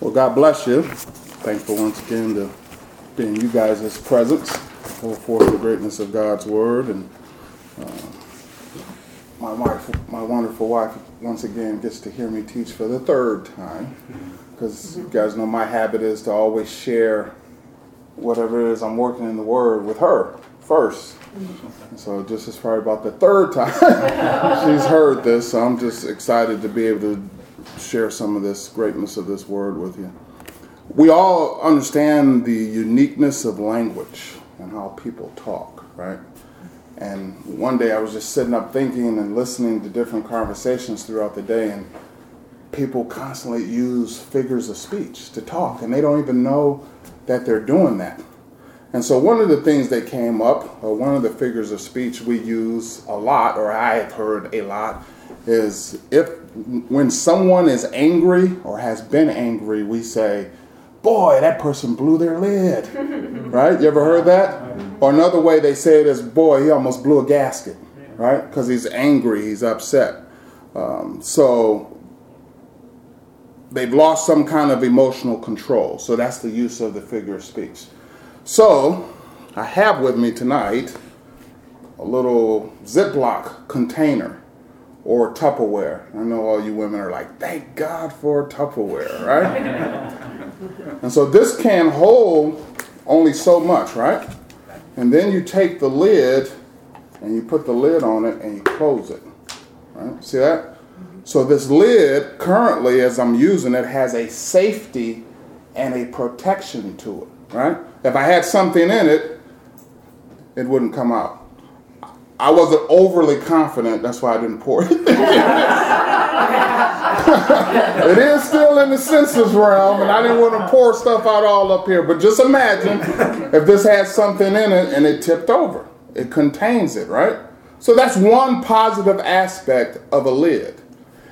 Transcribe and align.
Well, 0.00 0.12
God 0.12 0.34
bless 0.34 0.66
you. 0.66 0.82
Thankful 0.82 1.76
once 1.76 2.00
again 2.06 2.34
to 2.34 2.50
be 3.16 3.26
in 3.26 3.36
you 3.36 3.48
guys' 3.48 3.98
presence, 4.00 4.56
hold 5.00 5.18
forth 5.18 5.52
the 5.52 5.58
greatness 5.58 6.00
of 6.00 6.10
God's 6.10 6.46
word, 6.46 6.86
and 6.86 7.06
uh, 7.78 7.90
my 9.40 9.52
wife, 9.52 10.10
my 10.10 10.22
wonderful 10.22 10.68
wife, 10.68 10.96
once 11.20 11.44
again 11.44 11.82
gets 11.82 12.00
to 12.00 12.10
hear 12.10 12.30
me 12.30 12.42
teach 12.42 12.72
for 12.72 12.88
the 12.88 12.98
third 13.00 13.44
time, 13.44 13.94
because 14.52 14.96
you 14.96 15.06
guys 15.12 15.36
know 15.36 15.44
my 15.44 15.66
habit 15.66 16.00
is 16.00 16.22
to 16.22 16.30
always 16.30 16.72
share 16.72 17.34
whatever 18.16 18.66
it 18.66 18.72
is 18.72 18.82
I'm 18.82 18.96
working 18.96 19.28
in 19.28 19.36
the 19.36 19.42
Word 19.42 19.84
with 19.84 19.98
her 19.98 20.38
first. 20.60 21.16
So 21.96 22.22
this 22.22 22.48
is 22.48 22.56
probably 22.56 22.80
about 22.80 23.04
the 23.04 23.12
third 23.12 23.52
time 23.52 23.72
she's 24.64 24.86
heard 24.86 25.22
this. 25.24 25.50
So 25.50 25.62
I'm 25.62 25.78
just 25.78 26.08
excited 26.08 26.62
to 26.62 26.68
be 26.70 26.86
able 26.86 27.00
to 27.00 27.30
share 27.78 28.10
some 28.10 28.36
of 28.36 28.42
this 28.42 28.68
greatness 28.68 29.16
of 29.16 29.26
this 29.26 29.48
Word 29.48 29.78
with 29.78 29.98
you. 29.98 30.12
We 30.94 31.08
all 31.08 31.60
understand 31.60 32.44
the 32.44 32.52
uniqueness 32.52 33.44
of 33.44 33.58
language 33.58 34.34
and 34.58 34.72
how 34.72 34.88
people 35.02 35.32
talk, 35.36 35.84
right? 35.96 36.18
And 36.98 37.42
one 37.46 37.78
day 37.78 37.92
I 37.92 37.98
was 37.98 38.12
just 38.12 38.30
sitting 38.30 38.54
up 38.54 38.72
thinking 38.72 39.18
and 39.18 39.34
listening 39.34 39.82
to 39.82 39.88
different 39.88 40.26
conversations 40.26 41.04
throughout 41.04 41.34
the 41.34 41.42
day, 41.42 41.70
and 41.70 41.90
people 42.72 43.04
constantly 43.04 43.64
use 43.64 44.20
figures 44.20 44.68
of 44.68 44.76
speech 44.76 45.30
to 45.32 45.40
talk, 45.40 45.82
and 45.82 45.92
they 45.92 46.00
don't 46.00 46.20
even 46.20 46.42
know 46.42 46.86
that 47.26 47.46
they're 47.46 47.60
doing 47.60 47.98
that. 47.98 48.20
And 48.92 49.04
so, 49.04 49.18
one 49.18 49.40
of 49.40 49.48
the 49.48 49.62
things 49.62 49.88
that 49.90 50.08
came 50.08 50.42
up, 50.42 50.82
or 50.82 50.94
one 50.94 51.14
of 51.14 51.22
the 51.22 51.30
figures 51.30 51.70
of 51.70 51.80
speech 51.80 52.20
we 52.22 52.40
use 52.40 53.04
a 53.06 53.16
lot, 53.16 53.56
or 53.56 53.70
I 53.70 53.94
have 53.94 54.12
heard 54.12 54.52
a 54.52 54.62
lot, 54.62 55.04
is 55.46 56.00
if 56.10 56.28
when 56.54 57.10
someone 57.10 57.68
is 57.68 57.84
angry 57.92 58.56
or 58.64 58.78
has 58.78 59.00
been 59.00 59.28
angry, 59.28 59.82
we 59.82 60.02
say, 60.02 60.50
Boy, 61.02 61.40
that 61.40 61.58
person 61.58 61.94
blew 61.94 62.18
their 62.18 62.38
lid. 62.38 62.88
right? 63.52 63.80
You 63.80 63.88
ever 63.88 64.04
heard 64.04 64.26
that? 64.26 64.78
Or 65.00 65.10
another 65.10 65.40
way 65.40 65.60
they 65.60 65.74
say 65.74 66.00
it 66.00 66.06
is, 66.06 66.20
Boy, 66.20 66.64
he 66.64 66.70
almost 66.70 67.02
blew 67.02 67.20
a 67.20 67.26
gasket. 67.26 67.76
Right? 68.16 68.46
Because 68.46 68.68
he's 68.68 68.86
angry, 68.86 69.42
he's 69.42 69.62
upset. 69.62 70.24
Um, 70.74 71.22
so, 71.22 71.98
they've 73.72 73.92
lost 73.92 74.26
some 74.26 74.44
kind 74.44 74.70
of 74.70 74.82
emotional 74.82 75.38
control. 75.38 75.98
So 75.98 76.16
that's 76.16 76.38
the 76.38 76.50
use 76.50 76.80
of 76.80 76.94
the 76.94 77.00
figure 77.00 77.36
of 77.36 77.44
speech. 77.44 77.86
So 78.44 79.08
I 79.56 79.64
have 79.64 80.00
with 80.00 80.16
me 80.16 80.32
tonight 80.32 80.96
a 81.98 82.04
little 82.04 82.72
Ziploc 82.84 83.68
container 83.68 84.39
or 85.04 85.32
Tupperware. 85.34 86.14
I 86.14 86.22
know 86.22 86.46
all 86.46 86.64
you 86.64 86.74
women 86.74 87.00
are 87.00 87.10
like, 87.10 87.38
thank 87.38 87.74
God 87.74 88.12
for 88.12 88.48
Tupperware, 88.48 89.24
right? 89.26 89.56
and 91.02 91.12
so 91.12 91.26
this 91.26 91.60
can 91.60 91.90
hold 91.90 92.64
only 93.06 93.32
so 93.32 93.58
much, 93.58 93.94
right? 93.94 94.28
And 94.96 95.12
then 95.12 95.32
you 95.32 95.42
take 95.42 95.80
the 95.80 95.88
lid 95.88 96.50
and 97.20 97.34
you 97.34 97.42
put 97.42 97.66
the 97.66 97.72
lid 97.72 98.02
on 98.02 98.24
it 98.24 98.40
and 98.42 98.56
you 98.56 98.62
close 98.62 99.10
it. 99.10 99.22
Right? 99.94 100.22
See 100.22 100.38
that? 100.38 100.76
So 101.24 101.44
this 101.44 101.70
lid 101.70 102.38
currently, 102.38 103.00
as 103.00 103.18
I'm 103.18 103.34
using 103.34 103.74
it, 103.74 103.84
has 103.84 104.14
a 104.14 104.28
safety 104.28 105.24
and 105.74 105.94
a 105.94 106.06
protection 106.06 106.96
to 106.98 107.22
it, 107.22 107.54
right? 107.54 107.76
If 108.02 108.16
I 108.16 108.22
had 108.22 108.44
something 108.44 108.82
in 108.82 109.06
it, 109.06 109.40
it 110.56 110.66
wouldn't 110.66 110.94
come 110.94 111.12
out. 111.12 111.39
I 112.40 112.50
wasn't 112.50 112.86
overly 112.88 113.38
confident, 113.40 114.02
that's 114.02 114.22
why 114.22 114.34
I 114.34 114.40
didn't 114.40 114.60
pour 114.60 114.82
it. 114.82 114.90
it 117.30 118.18
is 118.18 118.42
still 118.44 118.78
in 118.78 118.88
the 118.88 118.96
senses 118.96 119.52
realm, 119.52 120.00
and 120.00 120.10
I 120.10 120.22
didn't 120.22 120.40
want 120.40 120.54
to 120.54 120.68
pour 120.68 120.94
stuff 120.94 121.26
out 121.26 121.44
all 121.44 121.70
up 121.70 121.86
here. 121.86 122.02
But 122.02 122.18
just 122.18 122.40
imagine 122.40 123.00
if 123.54 123.66
this 123.66 123.84
had 123.84 124.08
something 124.08 124.46
in 124.46 124.72
it 124.72 124.94
and 124.94 125.04
it 125.04 125.22
tipped 125.22 125.50
over. 125.50 125.86
It 126.14 126.30
contains 126.30 126.96
it, 126.96 127.08
right? 127.08 127.36
So 127.78 127.94
that's 127.94 128.16
one 128.16 128.62
positive 128.62 129.20
aspect 129.20 129.98
of 130.10 130.24
a 130.24 130.30
lid. 130.30 130.80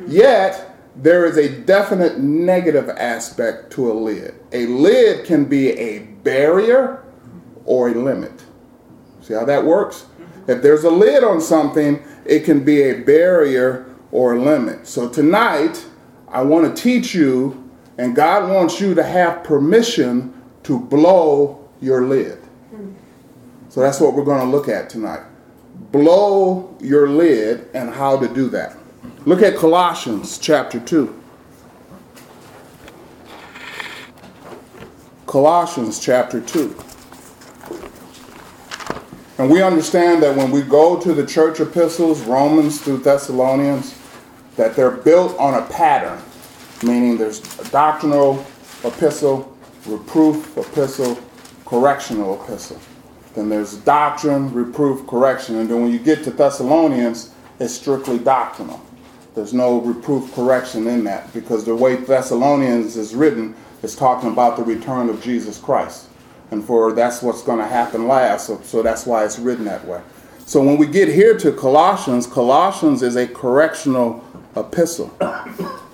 Yet, 0.07 0.77
there 0.95 1.25
is 1.25 1.37
a 1.37 1.49
definite 1.63 2.19
negative 2.19 2.91
aspect 2.91 3.73
to 3.73 3.91
a 3.91 3.95
lid. 3.95 4.35
A 4.53 4.67
lid 4.67 5.25
can 5.25 5.47
be 5.47 5.71
a 5.71 6.01
barrier 6.01 7.03
or 7.65 7.89
a 7.89 7.95
limit. 7.95 8.45
See 9.23 9.35
how 9.35 9.45
that 9.45 9.65
works? 9.65 10.07
If 10.49 10.63
there's 10.63 10.85
a 10.85 10.91
lid 10.91 11.23
on 11.23 11.43
something, 11.43 12.03
it 12.25 12.41
can 12.41 12.65
be 12.65 12.83
a 12.83 13.01
barrier 13.01 13.95
or 14.11 14.35
a 14.35 14.43
limit. 14.43 14.87
So 14.87 15.07
tonight, 15.09 15.87
I 16.27 16.43
want 16.43 16.75
to 16.75 16.83
teach 16.83 17.15
you, 17.15 17.71
and 17.99 18.17
God 18.17 18.51
wants 18.51 18.81
you 18.81 18.95
to 18.95 19.03
have 19.03 19.45
permission 19.45 20.33
to 20.63 20.81
blow 20.81 21.69
your 21.83 22.07
lid. 22.07 22.41
So 23.69 23.83
that's 23.83 24.01
what 24.01 24.15
we're 24.15 24.25
going 24.25 24.41
to 24.41 24.51
look 24.51 24.69
at 24.69 24.89
tonight. 24.89 25.21
Blow 25.93 26.75
your 26.81 27.11
lid 27.11 27.69
and 27.75 27.91
how 27.91 28.19
to 28.19 28.27
do 28.27 28.49
that. 28.49 28.77
Look 29.27 29.43
at 29.43 29.57
Colossians 29.57 30.39
chapter 30.39 30.81
2. 30.81 31.23
Colossians 35.27 35.99
chapter 35.99 36.41
2. 36.41 36.75
And 39.39 39.49
we 39.49 39.63
understand 39.63 40.21
that 40.25 40.37
when 40.37 40.51
we 40.51 40.63
go 40.63 40.99
to 40.99 41.15
the 41.15 41.25
church 41.25 41.61
epistles, 41.61 42.23
Romans 42.23 42.81
through 42.81 42.99
Thessalonians, 42.99 43.97
that 44.57 44.75
they're 44.75 44.91
built 44.91 45.39
on 45.39 45.55
a 45.55 45.65
pattern, 45.67 46.21
meaning 46.83 47.17
there's 47.17 47.41
a 47.61 47.71
doctrinal 47.71 48.45
epistle, 48.83 49.57
reproof 49.87 50.57
epistle, 50.59 51.17
correctional 51.65 52.43
epistle. 52.43 52.81
Then 53.37 53.49
there's 53.49 53.77
doctrine, 53.77 54.53
reproof, 54.53 55.07
correction. 55.07 55.57
And 55.59 55.71
then 55.71 55.83
when 55.83 55.93
you 55.93 56.01
get 56.01 56.25
to 56.25 56.33
Thessalonians, 56.33 57.33
it's 57.61 57.75
strictly 57.75 58.19
doctrinal. 58.19 58.81
There's 59.37 59.55
no 59.55 59.81
reproof 59.81 60.35
correction 60.35 60.89
in 60.89 61.05
that 61.05 61.33
because 61.33 61.65
the 61.65 61.77
way 61.77 61.95
Thessalonians 61.95 62.97
is 62.97 63.15
written 63.15 63.55
is 63.85 63.95
talking 63.95 64.33
about 64.33 64.57
the 64.57 64.65
return 64.65 65.09
of 65.09 65.23
Jesus 65.23 65.59
Christ. 65.59 66.09
And 66.51 66.65
for 66.65 66.93
that's 66.93 67.23
what's 67.23 67.43
going 67.43 67.59
to 67.59 67.67
happen 67.67 68.09
last, 68.09 68.47
so, 68.47 68.61
so 68.63 68.83
that's 68.83 69.07
why 69.07 69.25
it's 69.25 69.39
written 69.39 69.65
that 69.67 69.87
way. 69.87 70.01
So 70.47 70.63
when 70.63 70.79
we 70.79 70.87
get 70.87 71.09
here 71.09 71.37
to 71.39 71.53
Colossians, 71.53 72.27
Colossians 72.27 73.03
is 73.03 73.17
a 73.17 73.27
correctional 73.27 74.25
epistle. 74.57 75.15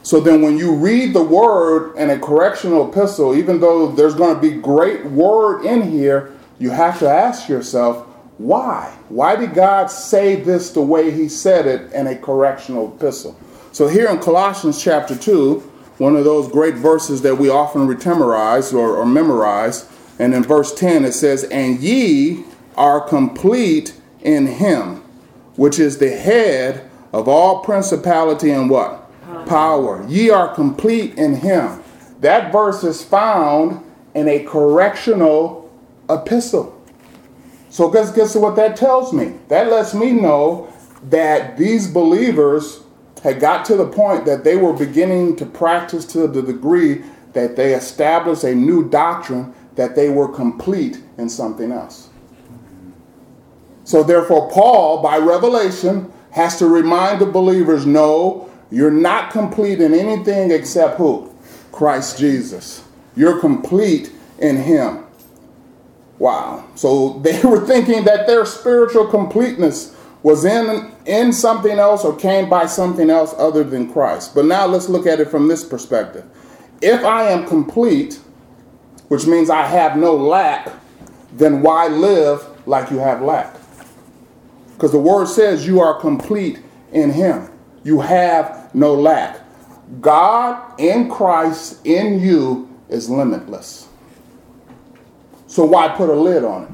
So 0.04 0.20
then 0.20 0.42
when 0.42 0.58
you 0.58 0.74
read 0.74 1.14
the 1.14 1.22
word 1.22 1.96
in 1.96 2.10
a 2.10 2.18
correctional 2.18 2.88
epistle, 2.88 3.34
even 3.34 3.58
though 3.58 3.90
there's 3.90 4.14
going 4.14 4.34
to 4.34 4.40
be 4.40 4.52
great 4.52 5.06
word 5.06 5.64
in 5.64 5.90
here, 5.90 6.32
you 6.58 6.70
have 6.70 6.98
to 7.00 7.08
ask 7.08 7.48
yourself, 7.48 8.06
why? 8.38 8.94
Why 9.08 9.36
did 9.36 9.54
God 9.54 9.86
say 9.86 10.36
this 10.36 10.70
the 10.70 10.82
way 10.82 11.10
He 11.10 11.28
said 11.28 11.66
it 11.66 11.92
in 11.92 12.06
a 12.06 12.16
correctional 12.16 12.94
epistle? 12.94 13.38
So, 13.72 13.88
here 13.88 14.08
in 14.08 14.18
Colossians 14.18 14.82
chapter 14.82 15.16
2, 15.16 15.60
one 15.98 16.16
of 16.16 16.24
those 16.24 16.48
great 16.48 16.74
verses 16.74 17.22
that 17.22 17.36
we 17.36 17.48
often 17.48 17.86
retemorize 17.86 18.74
or, 18.74 18.96
or 18.96 19.06
memorize, 19.06 19.88
and 20.18 20.34
in 20.34 20.42
verse 20.42 20.74
10 20.74 21.04
it 21.04 21.12
says, 21.12 21.44
And 21.44 21.80
ye 21.80 22.44
are 22.76 23.00
complete 23.00 23.94
in 24.20 24.46
Him, 24.46 25.02
which 25.56 25.78
is 25.78 25.98
the 25.98 26.10
head 26.10 26.88
of 27.12 27.28
all 27.28 27.62
principality 27.62 28.50
and 28.50 28.68
what? 28.68 29.00
Power. 29.46 30.04
Ye 30.08 30.30
are 30.30 30.54
complete 30.54 31.16
in 31.16 31.36
Him. 31.36 31.82
That 32.20 32.52
verse 32.52 32.84
is 32.84 33.04
found 33.04 33.84
in 34.14 34.28
a 34.28 34.44
correctional 34.44 35.70
epistle. 36.08 36.70
So 37.70 37.90
guess, 37.90 38.12
guess 38.12 38.36
what 38.36 38.56
that 38.56 38.76
tells 38.76 39.12
me? 39.12 39.34
That 39.48 39.68
lets 39.68 39.94
me 39.94 40.12
know 40.12 40.72
that 41.10 41.56
these 41.58 41.88
believers 41.88 42.80
had 43.22 43.40
got 43.40 43.64
to 43.64 43.76
the 43.76 43.86
point 43.86 44.24
that 44.26 44.44
they 44.44 44.56
were 44.56 44.72
beginning 44.72 45.34
to 45.36 45.46
practice 45.46 46.04
to 46.04 46.28
the 46.28 46.42
degree 46.42 47.02
that 47.32 47.56
they 47.56 47.74
established 47.74 48.44
a 48.44 48.54
new 48.54 48.88
doctrine 48.88 49.52
that 49.76 49.94
they 49.96 50.08
were 50.08 50.28
complete 50.28 51.02
in 51.18 51.28
something 51.28 51.72
else. 51.72 52.08
So 53.84 54.02
therefore, 54.02 54.50
Paul, 54.50 55.02
by 55.02 55.18
revelation, 55.18 56.10
has 56.30 56.58
to 56.58 56.66
remind 56.66 57.20
the 57.20 57.26
believers, 57.26 57.86
no, 57.86 58.50
you're 58.70 58.90
not 58.90 59.30
complete 59.30 59.80
in 59.80 59.94
anything 59.94 60.50
except 60.50 60.96
who? 60.96 61.32
Christ 61.70 62.18
Jesus. 62.18 62.84
You're 63.14 63.40
complete 63.40 64.10
in 64.38 64.56
him. 64.56 65.04
Wow. 66.18 66.64
So 66.74 67.18
they 67.20 67.40
were 67.42 67.64
thinking 67.66 68.04
that 68.04 68.26
their 68.26 68.44
spiritual 68.46 69.06
completeness 69.06 69.94
was 70.22 70.46
in, 70.46 70.90
in 71.04 71.32
something 71.32 71.78
else 71.78 72.02
or 72.02 72.16
came 72.16 72.48
by 72.48 72.64
something 72.64 73.10
else 73.10 73.34
other 73.36 73.62
than 73.62 73.92
Christ. 73.92 74.34
But 74.34 74.46
now 74.46 74.66
let's 74.66 74.88
look 74.88 75.06
at 75.06 75.20
it 75.20 75.28
from 75.28 75.48
this 75.48 75.62
perspective. 75.62 76.24
If 76.80 77.04
I 77.04 77.24
am 77.24 77.46
complete, 77.46 78.18
which 79.14 79.28
means 79.28 79.48
I 79.48 79.62
have 79.62 79.96
no 79.96 80.16
lack, 80.16 80.72
then 81.34 81.62
why 81.62 81.86
live 81.86 82.44
like 82.66 82.90
you 82.90 82.98
have 82.98 83.22
lack? 83.22 83.54
Because 84.72 84.90
the 84.90 84.98
word 84.98 85.28
says 85.28 85.64
you 85.64 85.78
are 85.78 86.00
complete 86.00 86.58
in 86.90 87.12
Him. 87.12 87.48
You 87.84 88.00
have 88.00 88.74
no 88.74 88.92
lack. 88.92 89.38
God 90.00 90.80
in 90.80 91.08
Christ 91.08 91.86
in 91.86 92.18
you 92.18 92.68
is 92.88 93.08
limitless. 93.08 93.88
So 95.46 95.64
why 95.64 95.86
put 95.90 96.10
a 96.10 96.14
lid 96.14 96.42
on 96.42 96.64
it? 96.64 96.70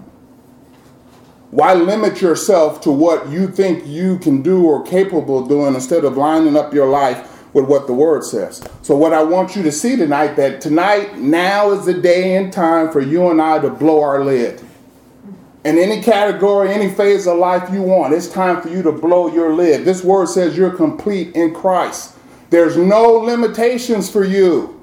Why 1.50 1.74
limit 1.74 2.22
yourself 2.22 2.80
to 2.82 2.90
what 2.90 3.28
you 3.28 3.48
think 3.48 3.86
you 3.86 4.18
can 4.18 4.40
do 4.40 4.64
or 4.64 4.82
capable 4.82 5.42
of 5.42 5.48
doing 5.50 5.74
instead 5.74 6.06
of 6.06 6.16
lining 6.16 6.56
up 6.56 6.72
your 6.72 6.88
life 6.88 7.29
with 7.52 7.64
what 7.64 7.86
the 7.86 7.92
word 7.92 8.24
says? 8.24 8.62
So 8.82 8.96
what 8.96 9.12
I 9.12 9.22
want 9.22 9.56
you 9.56 9.62
to 9.62 9.72
see 9.72 9.96
tonight 9.96 10.36
that 10.36 10.60
tonight 10.60 11.18
now 11.18 11.72
is 11.72 11.84
the 11.84 11.94
day 11.94 12.36
and 12.36 12.52
time 12.52 12.90
for 12.90 13.00
you 13.00 13.28
and 13.30 13.40
I 13.40 13.58
to 13.58 13.70
blow 13.70 14.02
our 14.02 14.24
lid. 14.24 14.62
In 15.64 15.76
any 15.76 16.02
category, 16.02 16.72
any 16.72 16.88
phase 16.88 17.26
of 17.26 17.36
life 17.36 17.68
you 17.72 17.82
want, 17.82 18.14
it's 18.14 18.28
time 18.28 18.62
for 18.62 18.70
you 18.70 18.82
to 18.82 18.92
blow 18.92 19.32
your 19.32 19.52
lid. 19.52 19.84
This 19.84 20.02
word 20.02 20.28
says 20.28 20.56
you're 20.56 20.70
complete 20.70 21.34
in 21.34 21.52
Christ. 21.52 22.16
There's 22.48 22.76
no 22.76 23.12
limitations 23.12 24.10
for 24.10 24.24
you. 24.24 24.80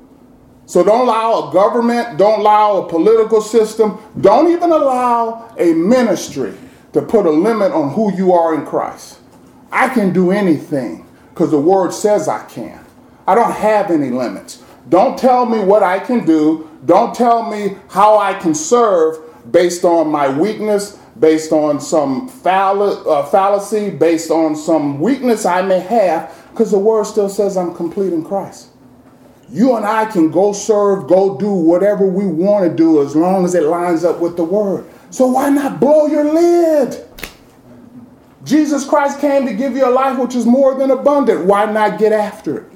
So 0.68 0.84
don't 0.84 1.08
allow 1.08 1.50
a 1.50 1.54
government, 1.54 2.18
don't 2.18 2.42
allow 2.42 2.81
a 2.81 2.90
political 2.90 3.42
system, 3.42 3.98
don't 4.19 4.52
even 4.52 4.69
allow 4.72 5.56
a 5.58 5.74
ministry 5.74 6.54
to 6.92 7.02
put 7.02 7.25
a 7.25 7.31
limit 7.31 7.72
on 7.72 7.92
who 7.92 8.14
you 8.16 8.34
are 8.34 8.54
in 8.54 8.66
Christ. 8.66 9.19
I 9.72 9.88
can 9.90 10.12
do 10.12 10.31
anything 10.31 11.06
because 11.38 11.51
the 11.51 11.60
word 11.60 11.94
says 11.94 12.28
I 12.28 12.44
can. 12.45 12.84
I 13.28 13.36
don't 13.36 13.51
have 13.51 13.92
any 13.92 14.10
limits. 14.10 14.63
Don't 14.89 15.19
tell 15.19 15.45
me 15.45 15.60
what 15.60 15.84
I 15.84 16.00
can 16.00 16.25
do. 16.25 16.68
Don't 16.88 17.13
tell 17.13 17.48
me 17.48 17.78
how 17.89 18.18
I 18.18 18.34
can 18.34 18.56
serve 18.56 19.19
based 19.51 19.86
on 19.86 20.07
my 20.10 20.30
weakness, 20.30 20.98
based 21.19 21.51
on 21.51 21.80
some 21.80 22.28
fall- 22.28 23.07
uh, 23.07 23.24
fallacy, 23.28 23.92
based 23.92 24.31
on 24.31 24.56
some 24.56 25.00
weakness 25.00 25.45
I 25.45 25.62
may 25.62 25.80
have, 25.80 26.34
because 26.50 26.72
the 26.72 26.80
word 26.80 27.04
still 27.04 27.30
says 27.30 27.56
I'm 27.56 27.75
complete 27.75 28.13
in 28.13 28.25
Christ. 28.25 28.69
You 29.48 29.75
and 29.75 29.86
I 29.86 30.06
can 30.06 30.31
go 30.31 30.54
serve, 30.54 31.07
go 31.07 31.38
do 31.38 31.51
whatever 31.51 32.07
we 32.07 32.25
want 32.25 32.68
to 32.68 32.75
do 32.75 33.04
as 33.04 33.16
long 33.16 33.45
as 33.45 33.54
it 33.54 33.63
lines 33.63 34.04
up 34.04 34.19
with 34.19 34.38
the 34.38 34.44
word. 34.44 34.86
So 35.12 35.28
why 35.28 35.50
not 35.50 35.80
blow 35.80 36.07
your 36.07 36.24
lid? 36.24 37.06
Jesus 38.47 38.88
Christ 38.88 39.19
came 39.19 39.45
to 39.45 39.53
give 39.53 39.75
you 39.75 39.85
a 39.85 39.91
life 39.91 40.17
which 40.17 40.33
is 40.33 40.45
more 40.45 40.73
than 40.73 40.89
abundant. 40.89 41.45
Why 41.45 41.65
not 41.65 41.99
get 41.99 42.13
after 42.13 42.59
it? 42.59 42.71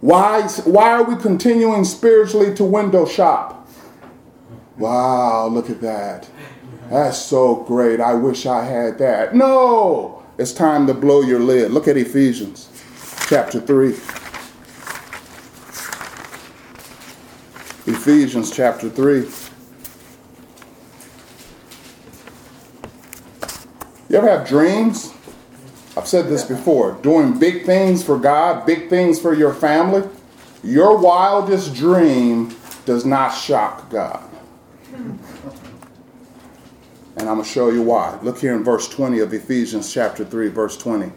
Why, 0.00 0.42
why 0.64 0.90
are 0.90 1.04
we 1.04 1.14
continuing 1.14 1.84
spiritually 1.84 2.52
to 2.56 2.64
window 2.64 3.06
shop? 3.06 3.68
Wow, 4.76 5.46
look 5.46 5.70
at 5.70 5.80
that. 5.82 6.28
That's 6.90 7.16
so 7.16 7.62
great. 7.62 8.00
I 8.00 8.14
wish 8.14 8.44
I 8.44 8.64
had 8.64 8.98
that. 8.98 9.36
No, 9.36 10.24
it's 10.36 10.52
time 10.52 10.88
to 10.88 10.94
blow 10.94 11.22
your 11.22 11.38
lid. 11.38 11.70
Look 11.70 11.86
at 11.86 11.96
Ephesians 11.96 12.68
chapter 13.28 13.60
3. 13.60 13.90
Ephesians 17.86 18.50
chapter 18.50 18.90
3. 18.90 19.28
You 24.12 24.18
ever 24.18 24.28
have 24.28 24.46
dreams? 24.46 25.10
I've 25.96 26.06
said 26.06 26.26
this 26.26 26.44
before. 26.44 26.92
Doing 27.00 27.38
big 27.38 27.64
things 27.64 28.04
for 28.04 28.18
God, 28.18 28.66
big 28.66 28.90
things 28.90 29.18
for 29.18 29.32
your 29.32 29.54
family. 29.54 30.06
Your 30.62 30.98
wildest 30.98 31.74
dream 31.74 32.54
does 32.84 33.06
not 33.06 33.30
shock 33.30 33.88
God. 33.88 34.22
And 34.92 35.18
I'm 37.20 37.24
going 37.24 37.42
to 37.42 37.48
show 37.48 37.70
you 37.70 37.80
why. 37.80 38.18
Look 38.20 38.38
here 38.38 38.54
in 38.54 38.62
verse 38.62 38.86
20 38.86 39.20
of 39.20 39.32
Ephesians 39.32 39.90
chapter 39.90 40.26
3, 40.26 40.48
verse 40.48 40.76
20. 40.76 41.10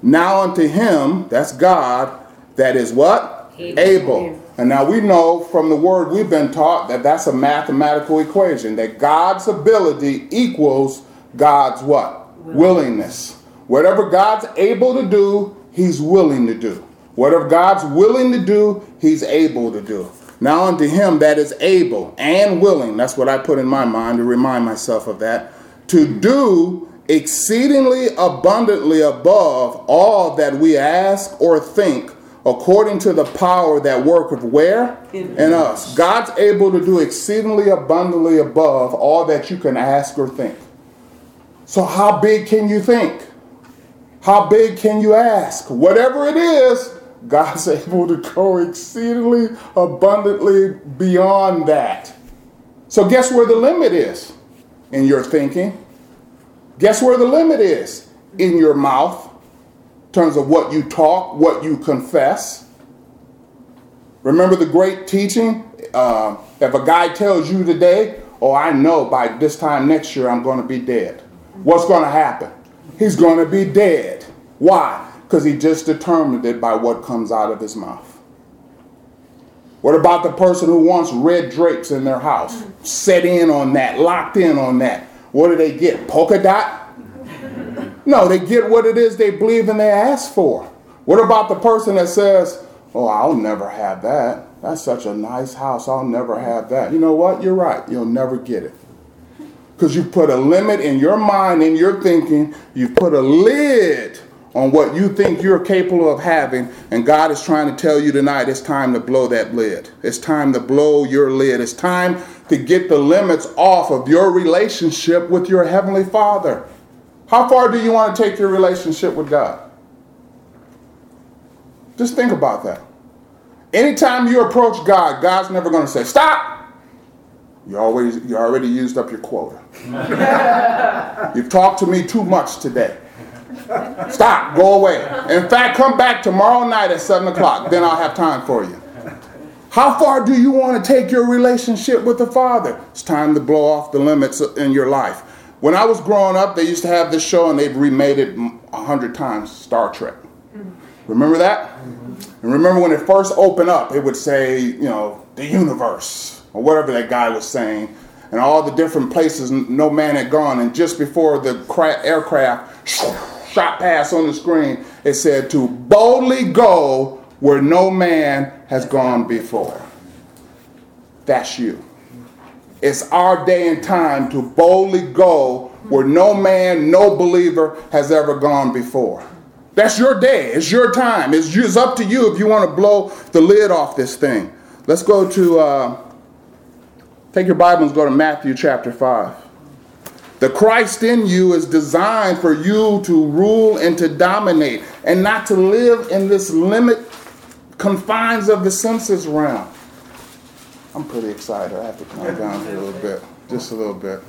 Now 0.00 0.40
unto 0.40 0.66
him, 0.66 1.28
that's 1.28 1.52
God, 1.52 2.26
that 2.56 2.74
is 2.74 2.90
what? 2.90 3.52
Able. 3.58 3.78
Able. 3.78 4.42
And 4.56 4.66
now 4.66 4.90
we 4.90 5.02
know 5.02 5.40
from 5.44 5.68
the 5.68 5.76
word 5.76 6.10
we've 6.10 6.30
been 6.30 6.50
taught 6.50 6.88
that 6.88 7.02
that's 7.02 7.26
a 7.26 7.34
mathematical 7.34 8.18
equation, 8.18 8.76
that 8.76 8.98
God's 8.98 9.46
ability 9.46 10.26
equals 10.30 11.02
God's 11.36 11.82
what? 11.82 12.19
Willingness. 12.44 13.40
Whatever 13.66 14.10
God's 14.10 14.46
able 14.56 14.94
to 15.00 15.08
do, 15.08 15.56
he's 15.72 16.00
willing 16.00 16.46
to 16.46 16.54
do. 16.54 16.84
Whatever 17.14 17.48
God's 17.48 17.84
willing 17.84 18.32
to 18.32 18.44
do, 18.44 18.86
he's 19.00 19.22
able 19.22 19.70
to 19.72 19.80
do. 19.80 20.10
Now 20.40 20.64
unto 20.64 20.88
him 20.88 21.18
that 21.18 21.38
is 21.38 21.54
able 21.60 22.14
and 22.16 22.62
willing, 22.62 22.96
that's 22.96 23.16
what 23.16 23.28
I 23.28 23.38
put 23.38 23.58
in 23.58 23.66
my 23.66 23.84
mind 23.84 24.18
to 24.18 24.24
remind 24.24 24.64
myself 24.64 25.06
of 25.06 25.18
that, 25.18 25.52
to 25.88 26.18
do 26.18 26.90
exceedingly 27.08 28.08
abundantly 28.16 29.02
above 29.02 29.84
all 29.86 30.36
that 30.36 30.54
we 30.54 30.76
ask 30.76 31.38
or 31.40 31.60
think 31.60 32.12
according 32.46 32.98
to 33.00 33.12
the 33.12 33.24
power 33.24 33.80
that 33.80 34.04
worketh 34.04 34.42
where? 34.42 34.98
In, 35.12 35.36
in 35.36 35.52
us. 35.52 35.94
God's 35.94 36.30
able 36.38 36.72
to 36.72 36.82
do 36.82 37.00
exceedingly 37.00 37.68
abundantly 37.68 38.38
above 38.38 38.94
all 38.94 39.24
that 39.26 39.50
you 39.50 39.58
can 39.58 39.76
ask 39.76 40.16
or 40.18 40.28
think. 40.28 40.56
So 41.70 41.84
how 41.84 42.18
big 42.18 42.48
can 42.48 42.68
you 42.68 42.82
think? 42.82 43.22
How 44.22 44.48
big 44.48 44.76
can 44.76 45.00
you 45.00 45.14
ask? 45.14 45.70
Whatever 45.70 46.26
it 46.26 46.36
is, 46.36 46.92
God's 47.28 47.68
able 47.68 48.08
to 48.08 48.16
go 48.34 48.56
exceedingly 48.56 49.56
abundantly 49.76 50.80
beyond 50.98 51.68
that. 51.68 52.12
So, 52.88 53.08
guess 53.08 53.30
where 53.30 53.46
the 53.46 53.54
limit 53.54 53.92
is 53.92 54.32
in 54.90 55.06
your 55.06 55.22
thinking? 55.22 55.78
Guess 56.80 57.02
where 57.02 57.16
the 57.16 57.24
limit 57.24 57.60
is 57.60 58.08
in 58.36 58.58
your 58.58 58.74
mouth, 58.74 59.30
in 60.06 60.12
terms 60.12 60.36
of 60.36 60.48
what 60.48 60.72
you 60.72 60.82
talk, 60.82 61.36
what 61.36 61.62
you 61.62 61.76
confess? 61.76 62.68
Remember 64.24 64.56
the 64.56 64.66
great 64.66 65.06
teaching? 65.06 65.70
Uh, 65.94 66.36
if 66.60 66.74
a 66.74 66.84
guy 66.84 67.14
tells 67.14 67.48
you 67.48 67.62
today, 67.62 68.20
Oh, 68.42 68.54
I 68.54 68.72
know 68.72 69.04
by 69.04 69.28
this 69.28 69.56
time 69.56 69.86
next 69.86 70.16
year 70.16 70.28
I'm 70.28 70.42
going 70.42 70.60
to 70.60 70.66
be 70.66 70.80
dead, 70.80 71.22
what's 71.62 71.86
going 71.86 72.02
to 72.02 72.10
happen? 72.10 72.50
He's 72.98 73.16
going 73.16 73.38
to 73.38 73.50
be 73.50 73.64
dead. 73.64 74.24
Why? 74.58 75.10
because 75.30 75.44
he 75.44 75.56
just 75.56 75.86
determined 75.86 76.44
it 76.44 76.60
by 76.60 76.74
what 76.74 77.04
comes 77.04 77.30
out 77.30 77.52
of 77.52 77.60
his 77.60 77.76
mouth. 77.76 78.18
What 79.80 79.94
about 79.94 80.24
the 80.24 80.32
person 80.32 80.66
who 80.66 80.82
wants 80.82 81.12
red 81.12 81.52
drapes 81.52 81.92
in 81.92 82.02
their 82.02 82.18
house? 82.18 82.64
Set 82.82 83.24
in 83.24 83.48
on 83.48 83.72
that, 83.74 84.00
locked 84.00 84.36
in 84.36 84.58
on 84.58 84.80
that. 84.80 85.04
What 85.30 85.48
do 85.48 85.56
they 85.56 85.78
get? 85.78 86.08
Polka 86.08 86.42
dot? 86.42 86.88
No, 88.04 88.26
they 88.26 88.40
get 88.40 88.68
what 88.68 88.86
it 88.86 88.98
is 88.98 89.16
they 89.16 89.30
believe 89.30 89.68
and 89.68 89.78
they 89.78 89.88
ask 89.88 90.34
for. 90.34 90.64
What 91.04 91.22
about 91.24 91.48
the 91.48 91.54
person 91.54 91.94
that 91.94 92.08
says, 92.08 92.66
Oh, 92.92 93.06
I'll 93.06 93.34
never 93.36 93.70
have 93.70 94.02
that. 94.02 94.48
That's 94.62 94.82
such 94.82 95.06
a 95.06 95.14
nice 95.14 95.54
house. 95.54 95.86
I'll 95.86 96.04
never 96.04 96.40
have 96.40 96.70
that. 96.70 96.92
You 96.92 96.98
know 96.98 97.12
what? 97.12 97.40
You're 97.40 97.54
right. 97.54 97.88
You'll 97.88 98.04
never 98.04 98.36
get 98.36 98.64
it. 98.64 98.74
Because 99.80 99.96
you 99.96 100.04
put 100.04 100.28
a 100.28 100.36
limit 100.36 100.80
in 100.80 100.98
your 100.98 101.16
mind, 101.16 101.62
in 101.62 101.74
your 101.74 102.02
thinking. 102.02 102.54
You've 102.74 102.94
put 102.94 103.14
a 103.14 103.20
lid 103.22 104.20
on 104.52 104.72
what 104.72 104.94
you 104.94 105.08
think 105.08 105.42
you're 105.42 105.64
capable 105.64 106.12
of 106.12 106.20
having, 106.20 106.68
and 106.90 107.06
God 107.06 107.30
is 107.30 107.42
trying 107.42 107.74
to 107.74 107.82
tell 107.82 107.98
you 107.98 108.12
tonight 108.12 108.50
it's 108.50 108.60
time 108.60 108.92
to 108.92 109.00
blow 109.00 109.26
that 109.28 109.54
lid. 109.54 109.88
It's 110.02 110.18
time 110.18 110.52
to 110.52 110.60
blow 110.60 111.04
your 111.04 111.30
lid. 111.30 111.62
It's 111.62 111.72
time 111.72 112.22
to 112.50 112.58
get 112.58 112.90
the 112.90 112.98
limits 112.98 113.48
off 113.56 113.90
of 113.90 114.06
your 114.06 114.30
relationship 114.32 115.30
with 115.30 115.48
your 115.48 115.64
Heavenly 115.64 116.04
Father. 116.04 116.68
How 117.28 117.48
far 117.48 117.70
do 117.70 117.82
you 117.82 117.90
want 117.90 118.14
to 118.14 118.22
take 118.22 118.38
your 118.38 118.48
relationship 118.48 119.14
with 119.14 119.30
God? 119.30 119.70
Just 121.96 122.16
think 122.16 122.32
about 122.32 122.64
that. 122.64 122.82
Anytime 123.72 124.28
you 124.28 124.44
approach 124.44 124.86
God, 124.86 125.22
God's 125.22 125.48
never 125.48 125.70
going 125.70 125.86
to 125.86 125.90
say, 125.90 126.04
Stop! 126.04 126.59
You 127.66 127.78
always 127.78 128.16
you 128.24 128.36
already 128.36 128.68
used 128.68 128.98
up 128.98 129.10
your 129.10 129.20
quota. 129.20 129.60
You've 131.34 131.48
talked 131.48 131.78
to 131.80 131.86
me 131.86 132.06
too 132.06 132.24
much 132.24 132.58
today. 132.60 132.96
Stop. 134.10 134.56
Go 134.56 134.74
away. 134.74 135.02
In 135.34 135.48
fact, 135.48 135.76
come 135.76 135.96
back 135.96 136.22
tomorrow 136.22 136.66
night 136.66 136.90
at 136.90 137.00
7 137.00 137.28
o'clock. 137.28 137.70
Then 137.70 137.84
I'll 137.84 137.96
have 137.96 138.14
time 138.14 138.44
for 138.46 138.64
you. 138.64 138.80
How 139.70 139.98
far 139.98 140.24
do 140.24 140.40
you 140.40 140.50
want 140.50 140.84
to 140.84 140.92
take 140.92 141.12
your 141.12 141.28
relationship 141.28 142.02
with 142.02 142.18
the 142.18 142.26
Father? 142.26 142.80
It's 142.90 143.02
time 143.02 143.34
to 143.34 143.40
blow 143.40 143.64
off 143.64 143.92
the 143.92 144.00
limits 144.00 144.40
in 144.40 144.72
your 144.72 144.88
life. 144.88 145.20
When 145.60 145.74
I 145.74 145.84
was 145.84 146.00
growing 146.00 146.36
up, 146.36 146.56
they 146.56 146.62
used 146.62 146.82
to 146.82 146.88
have 146.88 147.12
this 147.12 147.24
show 147.24 147.50
and 147.50 147.58
they've 147.58 147.76
remade 147.76 148.18
it 148.18 148.36
a 148.72 148.82
hundred 148.84 149.14
times 149.14 149.52
Star 149.52 149.92
Trek. 149.92 150.14
Remember 151.06 151.38
that? 151.38 151.78
And 152.42 152.52
remember 152.52 152.80
when 152.80 152.92
it 152.92 153.00
first 153.02 153.32
opened 153.36 153.68
up, 153.68 153.92
it 153.92 154.02
would 154.02 154.16
say, 154.16 154.58
you 154.58 154.82
know, 154.82 155.24
the 155.36 155.46
universe, 155.46 156.39
or 156.52 156.62
whatever 156.62 156.92
that 156.92 157.08
guy 157.08 157.28
was 157.28 157.46
saying, 157.46 157.94
and 158.30 158.40
all 158.40 158.62
the 158.62 158.72
different 158.72 159.12
places 159.12 159.50
no 159.50 159.90
man 159.90 160.16
had 160.16 160.30
gone. 160.30 160.60
And 160.60 160.74
just 160.74 160.98
before 160.98 161.38
the 161.38 161.64
aircraft 162.04 162.88
shot 162.88 163.78
past 163.78 164.12
on 164.12 164.26
the 164.26 164.34
screen, 164.34 164.84
it 165.04 165.14
said 165.14 165.50
to 165.50 165.68
boldly 165.68 166.52
go 166.52 167.24
where 167.40 167.60
no 167.60 167.90
man 167.90 168.52
has 168.68 168.84
gone 168.84 169.26
before. 169.26 169.80
That's 171.26 171.58
you. 171.58 171.84
It's 172.82 173.10
our 173.10 173.44
day 173.44 173.68
and 173.68 173.82
time 173.82 174.30
to 174.30 174.42
boldly 174.42 175.12
go 175.12 175.68
where 175.88 176.06
no 176.06 176.34
man, 176.34 176.90
no 176.90 177.16
believer 177.16 177.82
has 177.92 178.12
ever 178.12 178.38
gone 178.38 178.72
before. 178.72 179.26
That's 179.74 179.98
your 179.98 180.18
day. 180.18 180.52
It's 180.52 180.70
your 180.70 180.92
time. 180.92 181.32
It's, 181.34 181.54
it's 181.54 181.76
up 181.76 181.96
to 181.96 182.04
you 182.04 182.32
if 182.32 182.38
you 182.38 182.46
want 182.46 182.68
to 182.68 182.74
blow 182.74 183.08
the 183.32 183.40
lid 183.40 183.70
off 183.70 183.96
this 183.96 184.16
thing. 184.16 184.52
Let's 184.86 185.02
go 185.02 185.28
to, 185.30 185.58
uh, 185.58 186.09
take 187.32 187.46
your 187.46 187.54
Bible 187.54 187.84
and 187.84 187.94
go 187.94 188.04
to 188.04 188.10
Matthew 188.10 188.54
chapter 188.54 188.92
5. 188.92 189.34
The 190.40 190.48
Christ 190.48 191.02
in 191.02 191.26
you 191.26 191.52
is 191.52 191.66
designed 191.66 192.38
for 192.38 192.54
you 192.54 193.02
to 193.04 193.26
rule 193.26 193.76
and 193.76 193.98
to 193.98 194.08
dominate 194.08 194.82
and 195.04 195.22
not 195.22 195.46
to 195.46 195.54
live 195.54 196.08
in 196.10 196.28
this 196.28 196.50
limit 196.50 196.98
confines 197.76 198.48
of 198.48 198.64
the 198.64 198.70
senses 198.70 199.26
realm. 199.26 199.68
I'm 200.94 201.04
pretty 201.04 201.28
excited. 201.28 201.78
I 201.78 201.84
have 201.84 201.98
to 201.98 202.04
calm 202.06 202.34
down 202.36 202.64
here 202.64 202.76
a 202.76 202.80
little 202.80 203.00
bit, 203.00 203.22
just 203.48 203.72
a 203.72 203.74
little 203.74 203.94
bit. 203.94 204.20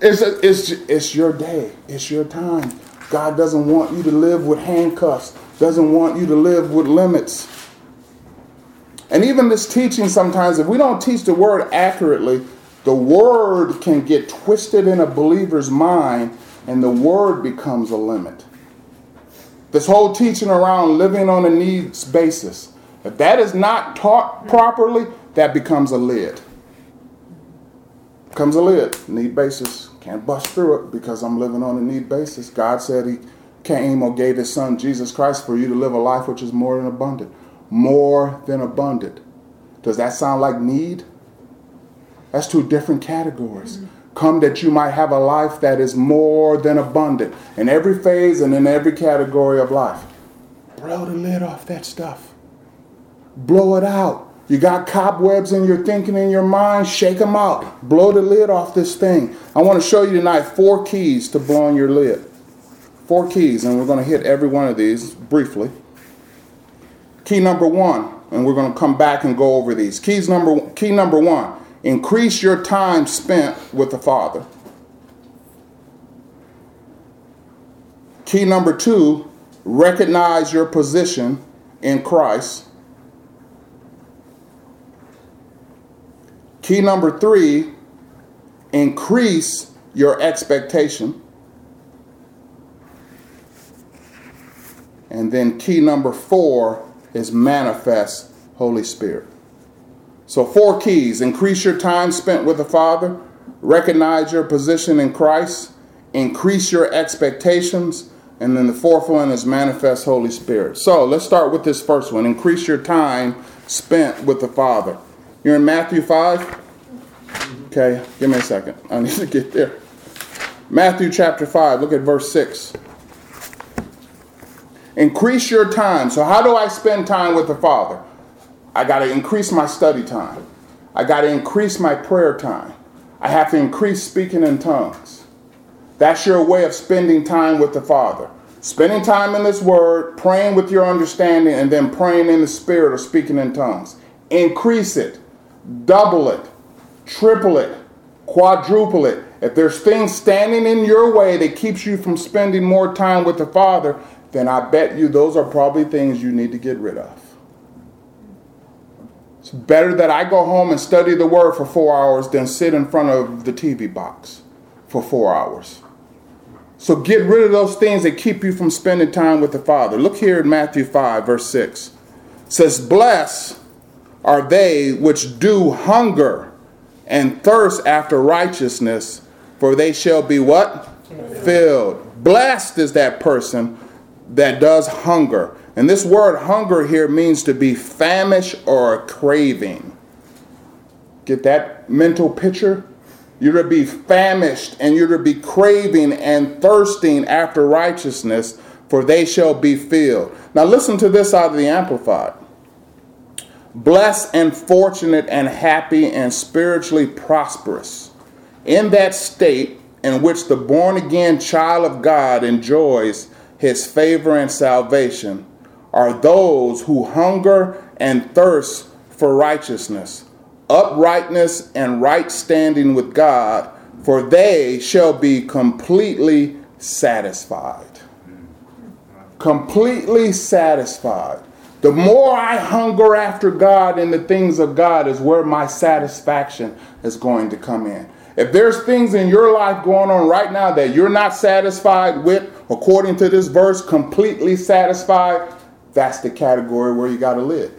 it's, 0.00 0.22
a, 0.22 0.48
it's, 0.48 0.70
it's 0.70 1.14
your 1.14 1.32
day, 1.32 1.72
it's 1.88 2.10
your 2.10 2.24
time. 2.24 2.80
God 3.10 3.36
doesn't 3.36 3.66
want 3.66 3.92
you 3.92 4.04
to 4.04 4.12
live 4.12 4.46
with 4.46 4.60
handcuffs, 4.60 5.36
doesn't 5.58 5.92
want 5.92 6.18
you 6.18 6.26
to 6.26 6.36
live 6.36 6.72
with 6.72 6.86
limits. 6.86 7.59
And 9.10 9.24
even 9.24 9.48
this 9.48 9.72
teaching, 9.72 10.08
sometimes, 10.08 10.58
if 10.58 10.66
we 10.66 10.78
don't 10.78 11.00
teach 11.00 11.24
the 11.24 11.34
word 11.34 11.72
accurately, 11.72 12.46
the 12.84 12.94
word 12.94 13.80
can 13.80 14.04
get 14.04 14.28
twisted 14.28 14.86
in 14.86 15.00
a 15.00 15.06
believer's 15.06 15.70
mind 15.70 16.36
and 16.66 16.82
the 16.82 16.90
word 16.90 17.42
becomes 17.42 17.90
a 17.90 17.96
limit. 17.96 18.44
This 19.72 19.86
whole 19.86 20.12
teaching 20.12 20.48
around 20.48 20.98
living 20.98 21.28
on 21.28 21.44
a 21.44 21.50
needs 21.50 22.04
basis, 22.04 22.72
if 23.04 23.16
that 23.18 23.38
is 23.38 23.54
not 23.54 23.96
taught 23.96 24.48
properly, 24.48 25.06
that 25.34 25.54
becomes 25.54 25.90
a 25.90 25.96
lid. 25.96 26.40
Comes 28.34 28.56
a 28.56 28.62
lid, 28.62 28.96
need 29.08 29.34
basis. 29.34 29.90
Can't 30.00 30.24
bust 30.24 30.48
through 30.48 30.84
it 30.84 30.90
because 30.90 31.22
I'm 31.22 31.38
living 31.38 31.62
on 31.62 31.76
a 31.76 31.80
need 31.80 32.08
basis. 32.08 32.50
God 32.50 32.80
said 32.80 33.06
He 33.06 33.18
came 33.64 34.02
or 34.02 34.14
gave 34.14 34.36
His 34.36 34.52
Son 34.52 34.78
Jesus 34.78 35.12
Christ 35.12 35.44
for 35.44 35.56
you 35.56 35.68
to 35.68 35.74
live 35.74 35.92
a 35.92 35.98
life 35.98 36.26
which 36.28 36.42
is 36.42 36.52
more 36.52 36.76
than 36.76 36.86
abundant. 36.86 37.32
More 37.70 38.42
than 38.46 38.60
abundant. 38.60 39.20
Does 39.82 39.96
that 39.96 40.12
sound 40.12 40.40
like 40.40 40.60
need? 40.60 41.04
That's 42.32 42.46
two 42.46 42.66
different 42.68 43.02
categories. 43.02 43.78
Mm-hmm. 43.78 44.14
Come 44.14 44.40
that 44.40 44.62
you 44.62 44.70
might 44.70 44.90
have 44.90 45.12
a 45.12 45.18
life 45.18 45.60
that 45.60 45.80
is 45.80 45.94
more 45.94 46.56
than 46.56 46.78
abundant 46.78 47.34
in 47.56 47.68
every 47.68 48.02
phase 48.02 48.40
and 48.40 48.52
in 48.52 48.66
every 48.66 48.92
category 48.92 49.60
of 49.60 49.70
life. 49.70 50.02
Blow 50.76 51.04
the 51.04 51.12
lid 51.12 51.42
off 51.42 51.64
that 51.66 51.84
stuff. 51.84 52.34
Blow 53.36 53.76
it 53.76 53.84
out. 53.84 54.26
You 54.48 54.58
got 54.58 54.88
cobwebs 54.88 55.52
in 55.52 55.64
your 55.64 55.84
thinking 55.84 56.16
in 56.16 56.28
your 56.28 56.42
mind, 56.42 56.88
shake 56.88 57.18
them 57.18 57.36
out. 57.36 57.88
Blow 57.88 58.10
the 58.10 58.20
lid 58.20 58.50
off 58.50 58.74
this 58.74 58.96
thing. 58.96 59.36
I 59.54 59.62
want 59.62 59.80
to 59.80 59.88
show 59.88 60.02
you 60.02 60.14
tonight 60.14 60.42
four 60.42 60.84
keys 60.84 61.28
to 61.28 61.38
blowing 61.38 61.76
your 61.76 61.88
lid. 61.88 62.24
Four 63.06 63.30
keys, 63.30 63.64
and 63.64 63.78
we're 63.78 63.86
going 63.86 63.98
to 63.98 64.04
hit 64.04 64.26
every 64.26 64.48
one 64.48 64.66
of 64.66 64.76
these 64.76 65.14
briefly. 65.14 65.70
Key 67.24 67.40
number 67.40 67.66
one, 67.66 68.14
and 68.30 68.44
we're 68.44 68.54
going 68.54 68.72
to 68.72 68.78
come 68.78 68.96
back 68.96 69.24
and 69.24 69.36
go 69.36 69.56
over 69.56 69.74
these. 69.74 70.00
Keys 70.00 70.28
number 70.28 70.70
key 70.70 70.90
number 70.90 71.18
one 71.18 71.60
Increase 71.82 72.42
your 72.42 72.62
time 72.62 73.06
spent 73.06 73.56
with 73.72 73.90
the 73.90 73.98
Father. 73.98 74.44
Key 78.26 78.44
number 78.44 78.76
two, 78.76 79.30
recognize 79.64 80.52
your 80.52 80.66
position 80.66 81.42
in 81.80 82.02
Christ. 82.02 82.66
Key 86.62 86.82
number 86.82 87.18
three, 87.18 87.72
increase 88.72 89.72
your 89.94 90.20
expectation. 90.20 91.20
And 95.08 95.32
then 95.32 95.58
key 95.58 95.80
number 95.80 96.12
four 96.12 96.86
is 97.14 97.32
manifest 97.32 98.30
Holy 98.56 98.84
Spirit. 98.84 99.26
So, 100.26 100.44
four 100.44 100.80
keys 100.80 101.20
increase 101.20 101.64
your 101.64 101.76
time 101.76 102.12
spent 102.12 102.44
with 102.44 102.58
the 102.58 102.64
Father, 102.64 103.20
recognize 103.62 104.32
your 104.32 104.44
position 104.44 105.00
in 105.00 105.12
Christ, 105.12 105.72
increase 106.12 106.70
your 106.70 106.92
expectations, 106.92 108.10
and 108.38 108.56
then 108.56 108.66
the 108.66 108.72
fourth 108.72 109.08
one 109.08 109.30
is 109.30 109.44
manifest 109.44 110.04
Holy 110.04 110.30
Spirit. 110.30 110.78
So, 110.78 111.04
let's 111.04 111.24
start 111.24 111.52
with 111.52 111.64
this 111.64 111.84
first 111.84 112.12
one 112.12 112.26
increase 112.26 112.68
your 112.68 112.78
time 112.78 113.44
spent 113.66 114.24
with 114.24 114.40
the 114.40 114.48
Father. 114.48 114.98
You're 115.42 115.56
in 115.56 115.64
Matthew 115.64 116.02
5? 116.02 116.60
Okay, 117.66 118.04
give 118.18 118.30
me 118.30 118.36
a 118.36 118.42
second. 118.42 118.76
I 118.90 119.00
need 119.00 119.12
to 119.12 119.26
get 119.26 119.52
there. 119.52 119.80
Matthew 120.68 121.10
chapter 121.10 121.46
5, 121.46 121.80
look 121.80 121.92
at 121.92 122.02
verse 122.02 122.30
6. 122.32 122.72
Increase 124.96 125.50
your 125.50 125.70
time. 125.72 126.10
So, 126.10 126.24
how 126.24 126.42
do 126.42 126.56
I 126.56 126.68
spend 126.68 127.06
time 127.06 127.34
with 127.34 127.46
the 127.46 127.54
Father? 127.54 128.02
I 128.74 128.84
got 128.84 129.00
to 129.00 129.10
increase 129.10 129.52
my 129.52 129.66
study 129.66 130.02
time. 130.02 130.46
I 130.94 131.04
got 131.04 131.22
to 131.22 131.28
increase 131.28 131.78
my 131.78 131.94
prayer 131.94 132.36
time. 132.36 132.72
I 133.20 133.28
have 133.28 133.50
to 133.50 133.56
increase 133.56 134.02
speaking 134.02 134.42
in 134.42 134.58
tongues. 134.58 135.24
That's 135.98 136.26
your 136.26 136.44
way 136.44 136.64
of 136.64 136.72
spending 136.72 137.24
time 137.24 137.58
with 137.58 137.74
the 137.74 137.82
Father. 137.82 138.30
Spending 138.60 139.02
time 139.02 139.34
in 139.34 139.42
this 139.42 139.62
word, 139.62 140.16
praying 140.16 140.54
with 140.54 140.70
your 140.70 140.86
understanding, 140.86 141.54
and 141.54 141.70
then 141.70 141.90
praying 141.90 142.28
in 142.28 142.40
the 142.40 142.46
spirit 142.46 142.92
or 142.92 142.98
speaking 142.98 143.38
in 143.38 143.52
tongues. 143.52 143.96
Increase 144.30 144.96
it, 144.96 145.18
double 145.84 146.30
it, 146.30 146.40
triple 147.06 147.58
it, 147.58 147.76
quadruple 148.26 149.06
it. 149.06 149.24
If 149.40 149.54
there's 149.54 149.80
things 149.80 150.14
standing 150.14 150.66
in 150.66 150.84
your 150.84 151.16
way 151.16 151.36
that 151.38 151.56
keeps 151.56 151.86
you 151.86 151.96
from 151.96 152.16
spending 152.16 152.64
more 152.64 152.94
time 152.94 153.24
with 153.24 153.38
the 153.38 153.46
Father, 153.46 153.98
then 154.32 154.48
I 154.48 154.68
bet 154.70 154.96
you 154.96 155.08
those 155.08 155.36
are 155.36 155.44
probably 155.44 155.84
things 155.84 156.22
you 156.22 156.30
need 156.30 156.52
to 156.52 156.58
get 156.58 156.78
rid 156.78 156.98
of. 156.98 157.20
It's 159.40 159.50
better 159.50 159.94
that 159.94 160.10
I 160.10 160.28
go 160.28 160.44
home 160.44 160.70
and 160.70 160.78
study 160.78 161.14
the 161.14 161.26
word 161.26 161.54
for 161.54 161.64
four 161.64 161.96
hours 161.96 162.28
than 162.28 162.46
sit 162.46 162.74
in 162.74 162.86
front 162.86 163.08
of 163.08 163.44
the 163.44 163.52
TV 163.52 163.92
box 163.92 164.42
for 164.86 165.02
four 165.02 165.34
hours. 165.34 165.80
So 166.78 166.96
get 166.96 167.18
rid 167.26 167.44
of 167.44 167.52
those 167.52 167.76
things 167.76 168.04
that 168.04 168.12
keep 168.12 168.42
you 168.44 168.52
from 168.52 168.70
spending 168.70 169.12
time 169.12 169.40
with 169.40 169.52
the 169.52 169.58
Father. 169.58 169.98
Look 169.98 170.16
here 170.16 170.40
in 170.40 170.48
Matthew 170.48 170.84
5, 170.84 171.26
verse 171.26 171.46
6. 171.46 171.88
It 172.46 172.52
says, 172.52 172.80
Blessed 172.80 173.58
are 174.24 174.42
they 174.42 174.92
which 174.92 175.38
do 175.38 175.72
hunger 175.72 176.52
and 177.06 177.42
thirst 177.42 177.86
after 177.86 178.22
righteousness, 178.22 179.22
for 179.58 179.74
they 179.74 179.92
shall 179.92 180.22
be 180.22 180.38
what? 180.38 180.88
Filled. 181.44 182.22
Blessed 182.22 182.78
is 182.78 182.92
that 182.92 183.20
person 183.20 183.78
that 184.34 184.60
does 184.60 184.86
hunger. 184.88 185.56
And 185.76 185.88
this 185.88 186.04
word 186.04 186.40
hunger 186.40 186.86
here 186.86 187.08
means 187.08 187.42
to 187.44 187.54
be 187.54 187.74
famished 187.74 188.56
or 188.66 189.06
craving. 189.06 189.96
Get 191.24 191.42
that 191.42 191.88
mental 191.88 192.30
picture? 192.30 192.84
You're 193.38 193.62
to 193.62 193.68
be 193.68 193.84
famished 193.84 194.76
and 194.80 194.94
you're 194.94 195.08
to 195.08 195.18
be 195.18 195.34
craving 195.34 196.12
and 196.12 196.60
thirsting 196.60 197.26
after 197.26 197.66
righteousness, 197.66 198.60
for 198.88 199.04
they 199.04 199.24
shall 199.24 199.54
be 199.54 199.76
filled. 199.76 200.36
Now, 200.54 200.64
listen 200.64 200.98
to 200.98 201.08
this 201.08 201.32
out 201.32 201.52
of 201.52 201.56
the 201.56 201.66
Amplified. 201.66 202.34
Blessed 203.74 204.34
and 204.34 204.54
fortunate 204.54 205.26
and 205.28 205.48
happy 205.48 206.10
and 206.10 206.34
spiritually 206.34 207.06
prosperous 207.06 208.10
in 208.64 208.90
that 208.90 209.14
state 209.14 209.78
in 210.02 210.22
which 210.22 210.48
the 210.48 210.56
born 210.56 210.96
again 210.96 211.38
child 211.38 211.84
of 211.84 212.02
God 212.02 212.42
enjoys 212.42 213.29
his 213.60 213.86
favor 213.86 214.38
and 214.38 214.50
salvation 214.50 215.44
are 215.92 216.14
those 216.14 216.80
who 216.80 217.04
hunger 217.04 217.84
and 217.98 218.34
thirst 218.34 218.88
for 219.10 219.36
righteousness, 219.36 220.24
uprightness, 220.70 221.70
and 221.74 222.00
right 222.00 222.32
standing 222.32 222.94
with 222.94 223.12
God, 223.12 223.70
for 224.02 224.22
they 224.22 224.80
shall 224.80 225.12
be 225.12 225.42
completely 225.42 226.56
satisfied. 226.78 228.00
Completely 229.38 230.32
satisfied. 230.32 231.42
The 231.82 231.92
more 231.92 232.34
I 232.34 232.56
hunger 232.56 233.14
after 233.14 233.50
God 233.50 233.98
and 233.98 234.10
the 234.10 234.20
things 234.20 234.58
of 234.58 234.74
God 234.74 235.06
is 235.06 235.20
where 235.20 235.44
my 235.44 235.66
satisfaction 235.66 236.74
is 237.02 237.18
going 237.18 237.50
to 237.50 237.58
come 237.58 237.86
in. 237.86 238.08
If 238.38 238.52
there's 238.52 238.84
things 238.84 239.12
in 239.12 239.28
your 239.28 239.52
life 239.52 239.84
going 239.84 240.10
on 240.10 240.28
right 240.28 240.50
now 240.50 240.72
that 240.72 240.94
you're 240.94 241.10
not 241.10 241.34
satisfied 241.34 242.24
with, 242.24 242.50
according 242.70 243.16
to 243.16 243.28
this 243.28 243.48
verse, 243.48 243.84
completely 243.84 244.56
satisfied, 244.56 245.52
that's 245.92 246.20
the 246.20 246.30
category 246.30 246.94
where 246.94 247.08
you 247.08 247.18
got 247.18 247.34
to 247.34 247.42
live. 247.42 247.72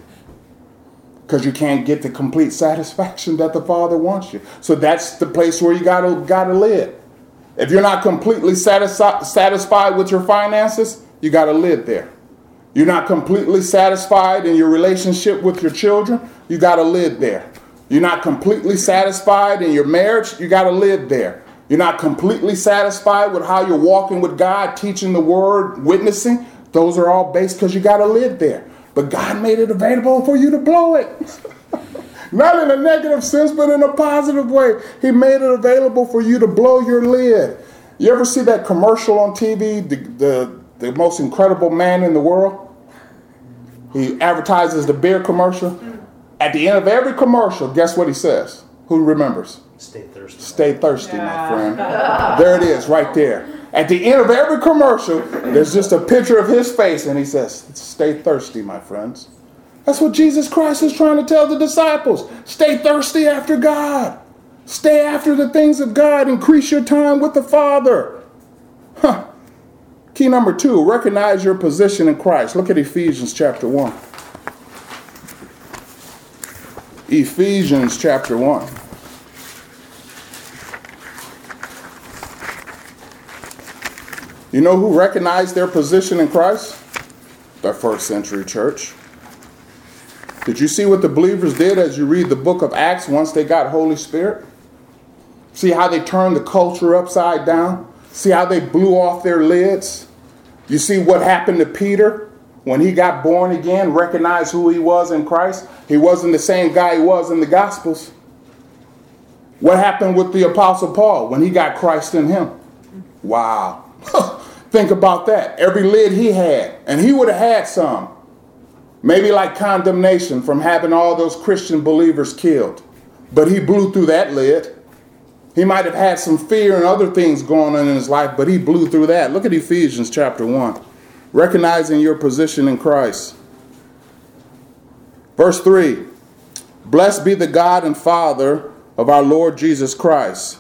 Because 1.22 1.46
you 1.46 1.54
can't 1.54 1.86
get 1.86 2.02
the 2.02 2.10
complete 2.10 2.52
satisfaction 2.52 3.38
that 3.38 3.54
the 3.54 3.62
Father 3.62 3.98
wants 3.98 4.34
you. 4.34 4.42
So 4.60 4.76
that's 4.76 5.16
the 5.16 5.26
place 5.26 5.62
where 5.62 5.74
you 5.74 5.84
got 5.84 6.02
to 6.02 6.26
got 6.26 6.46
to 6.46 6.54
live. 6.54 6.94
If 7.58 7.72
you're 7.72 7.82
not 7.82 8.04
completely 8.04 8.54
satisfi- 8.54 9.24
satisfied 9.26 9.96
with 9.98 10.12
your 10.12 10.24
finances, 10.24 11.04
you 11.22 11.30
got 11.30 11.46
to 11.46 11.54
live 11.54 11.86
there. 11.86 12.10
You're 12.74 12.86
not 12.86 13.08
completely 13.08 13.62
satisfied 13.62 14.46
in 14.46 14.56
your 14.56 14.70
relationship 14.70 15.42
with 15.42 15.62
your 15.62 15.72
children, 15.72 16.30
you 16.48 16.58
got 16.58 16.76
to 16.78 16.84
live 16.84 17.20
there. 17.20 17.50
You're 17.90 18.02
not 18.02 18.24
completely 18.24 18.78
satisfied 18.78 19.62
in 19.62 19.74
your 19.74 19.86
marriage, 19.86 20.40
you 20.40 20.48
got 20.48 20.64
to 20.64 20.72
live 20.72 21.10
there. 21.10 21.44
You're 21.72 21.78
not 21.78 22.00
completely 22.00 22.56
satisfied 22.56 23.28
with 23.28 23.46
how 23.46 23.66
you're 23.66 23.78
walking 23.78 24.20
with 24.20 24.38
God, 24.38 24.76
teaching 24.76 25.14
the 25.14 25.22
word, 25.22 25.86
witnessing. 25.86 26.46
Those 26.74 26.98
are 26.98 27.10
all 27.10 27.32
based 27.32 27.56
because 27.56 27.74
you 27.74 27.80
got 27.80 28.00
to 28.00 28.06
live 28.06 28.40
there. 28.40 28.70
But 28.94 29.10
God 29.10 29.42
made 29.42 29.58
it 29.58 29.72
available 29.72 30.26
for 30.26 30.36
you 30.36 30.52
to 30.52 30.58
blow 30.58 30.96
it. 30.96 31.08
Not 32.34 32.62
in 32.62 32.72
a 32.72 32.76
negative 32.76 33.24
sense, 33.24 33.52
but 33.52 33.70
in 33.70 33.82
a 33.84 33.94
positive 33.94 34.52
way. 34.52 34.82
He 35.02 35.12
made 35.12 35.36
it 35.36 35.50
available 35.50 36.06
for 36.06 36.22
you 36.22 36.40
to 36.40 36.48
blow 36.48 36.82
your 36.82 37.06
lid. 37.06 37.58
You 38.00 38.12
ever 38.12 38.26
see 38.26 38.42
that 38.42 38.66
commercial 38.66 39.18
on 39.18 39.32
TV, 39.32 39.88
the, 39.88 39.96
the, 39.96 40.60
the 40.80 40.92
most 40.92 41.22
incredible 41.22 41.70
man 41.70 42.04
in 42.04 42.14
the 42.14 42.20
world? 42.20 42.68
He 43.94 44.20
advertises 44.20 44.88
the 44.88 44.94
beer 44.94 45.22
commercial. 45.22 45.80
At 46.38 46.52
the 46.52 46.68
end 46.68 46.80
of 46.80 46.90
every 46.90 47.14
commercial, 47.14 47.74
guess 47.74 47.96
what 47.96 48.10
he 48.10 48.14
says? 48.14 48.66
Who 48.88 49.02
remembers? 49.02 49.62
Stay 49.82 50.04
thirsty. 50.04 50.40
Stay 50.40 50.74
thirsty, 50.78 51.18
my 51.18 51.50
friend. 51.50 51.78
There 52.40 52.56
it 52.56 52.62
is, 52.62 52.88
right 52.88 53.12
there. 53.16 53.48
At 53.74 53.90
the 53.90 54.06
end 54.06 54.22
of 54.22 54.30
every 54.30 54.62
commercial, 54.62 55.22
there's 55.22 55.74
just 55.74 55.92
a 55.92 56.00
picture 56.00 56.38
of 56.38 56.48
his 56.48 56.72
face, 56.72 57.08
and 57.08 57.18
he 57.18 57.26
says, 57.26 57.66
Stay 57.74 58.22
thirsty, 58.22 58.62
my 58.62 58.80
friends. 58.80 59.30
That's 59.84 60.00
what 60.00 60.12
Jesus 60.12 60.48
Christ 60.48 60.84
is 60.84 60.94
trying 60.94 61.18
to 61.18 61.26
tell 61.26 61.48
the 61.48 61.58
disciples. 61.58 62.32
Stay 62.46 62.78
thirsty 62.78 63.26
after 63.26 63.58
God. 63.58 64.20
Stay 64.68 65.04
after 65.04 65.34
the 65.34 65.50
things 65.50 65.80
of 65.80 65.96
God. 65.96 66.30
Increase 66.30 66.70
your 66.70 66.84
time 66.84 67.20
with 67.20 67.34
the 67.34 67.44
Father. 67.44 68.22
Huh. 68.98 69.26
Key 70.14 70.30
number 70.30 70.54
two 70.54 70.88
recognize 70.88 71.44
your 71.44 71.56
position 71.56 72.08
in 72.08 72.18
Christ. 72.18 72.56
Look 72.56 72.70
at 72.70 72.78
Ephesians 72.78 73.34
chapter 73.34 73.68
1. 73.68 73.92
Ephesians 77.10 77.98
chapter 77.98 78.38
1. 78.38 78.81
You 84.52 84.60
know 84.60 84.76
who 84.76 84.98
recognized 84.98 85.56
their 85.56 85.68
position 85.68 86.20
in 86.20 86.28
Christ? 86.28 86.78
The 87.62 87.74
first 87.74 88.06
century 88.06 88.44
church. 88.44 88.94
Did 90.46 90.60
you 90.60 90.68
see 90.68 90.86
what 90.86 91.02
the 91.02 91.10
believers 91.10 91.54
did 91.58 91.78
as 91.78 91.98
you 91.98 92.06
read 92.06 92.28
the 92.28 92.36
book 92.36 92.62
of 92.62 92.74
Acts 92.74 93.08
once 93.08 93.32
they 93.32 93.46
got 93.46 93.70
Holy 93.70 93.96
Spirit? 93.96 94.46
See 95.54 95.72
how 95.72 95.88
they 95.88 96.00
turned 96.00 96.36
the 96.36 96.44
culture 96.44 96.96
upside 96.96 97.46
down? 97.46 97.92
See 98.12 98.32
how 98.32 98.46
they 98.46 98.60
blew 98.60 98.96
off 98.96 99.24
their 99.24 99.44
lids? 99.44 100.08
You 100.68 100.80
see 100.80 101.02
what 101.02 101.22
happened 101.22 101.60
to 101.60 101.66
Peter 101.66 102.32
when 102.64 102.82
he 102.82 102.92
got 102.92 103.24
born 103.24 103.52
again, 103.52 103.94
recognized 103.94 104.52
who 104.52 104.70
he 104.70 104.80
was 104.80 105.12
in 105.12 105.26
Christ? 105.26 105.68
He 105.88 105.98
wasn't 105.98 106.34
the 106.34 106.40
same 106.40 106.74
guy 106.74 106.96
he 106.96 107.02
was 107.02 107.32
in 107.32 107.40
the 107.40 107.46
Gospels. 107.46 108.12
What 109.60 109.78
happened 109.78 110.18
with 110.18 110.34
the 110.34 110.50
Apostle 110.50 110.94
Paul 110.94 111.30
when 111.30 111.42
he 111.42 111.50
got 111.50 111.78
Christ 111.78 112.16
in 112.16 112.28
him? 112.28 112.60
Wow. 113.22 113.86
Think 114.72 114.90
about 114.90 115.26
that. 115.26 115.60
Every 115.60 115.84
lid 115.84 116.14
he 116.14 116.32
had, 116.32 116.78
and 116.88 117.02
he 117.02 117.12
would 117.12 117.28
have 117.28 117.38
had 117.38 117.68
some. 117.68 118.08
Maybe 119.04 119.30
like 119.30 119.58
condemnation 119.58 120.42
from 120.42 120.62
having 120.62 120.94
all 120.94 121.16
those 121.16 121.36
Christian 121.36 121.82
believers 121.82 122.34
killed. 122.34 122.82
But 123.34 123.52
he 123.52 123.60
blew 123.60 123.92
through 123.92 124.06
that 124.06 124.32
lid. 124.32 124.74
He 125.56 125.66
might 125.66 125.84
have 125.84 125.96
had 125.96 126.20
some 126.20 126.38
fear 126.38 126.78
and 126.78 126.86
other 126.86 127.12
things 127.12 127.44
going 127.44 127.76
on 127.76 127.86
in 127.88 127.96
his 127.96 128.08
life, 128.08 128.38
but 128.38 128.48
he 128.48 128.58
blew 128.58 128.88
through 128.88 129.08
that. 129.08 129.34
Look 129.34 129.44
at 129.44 129.54
Ephesians 129.54 130.10
chapter 130.10 130.46
1. 130.46 130.82
Recognizing 131.34 132.00
your 132.00 132.16
position 132.16 132.70
in 132.70 132.78
Christ. 132.78 133.36
Verse 135.36 135.60
3 135.62 136.06
Blessed 136.86 137.26
be 137.26 137.34
the 137.34 137.48
God 137.48 137.84
and 137.84 137.98
Father 137.98 138.72
of 138.98 139.10
our 139.10 139.24
Lord 139.24 139.58
Jesus 139.58 139.94
Christ, 139.94 140.60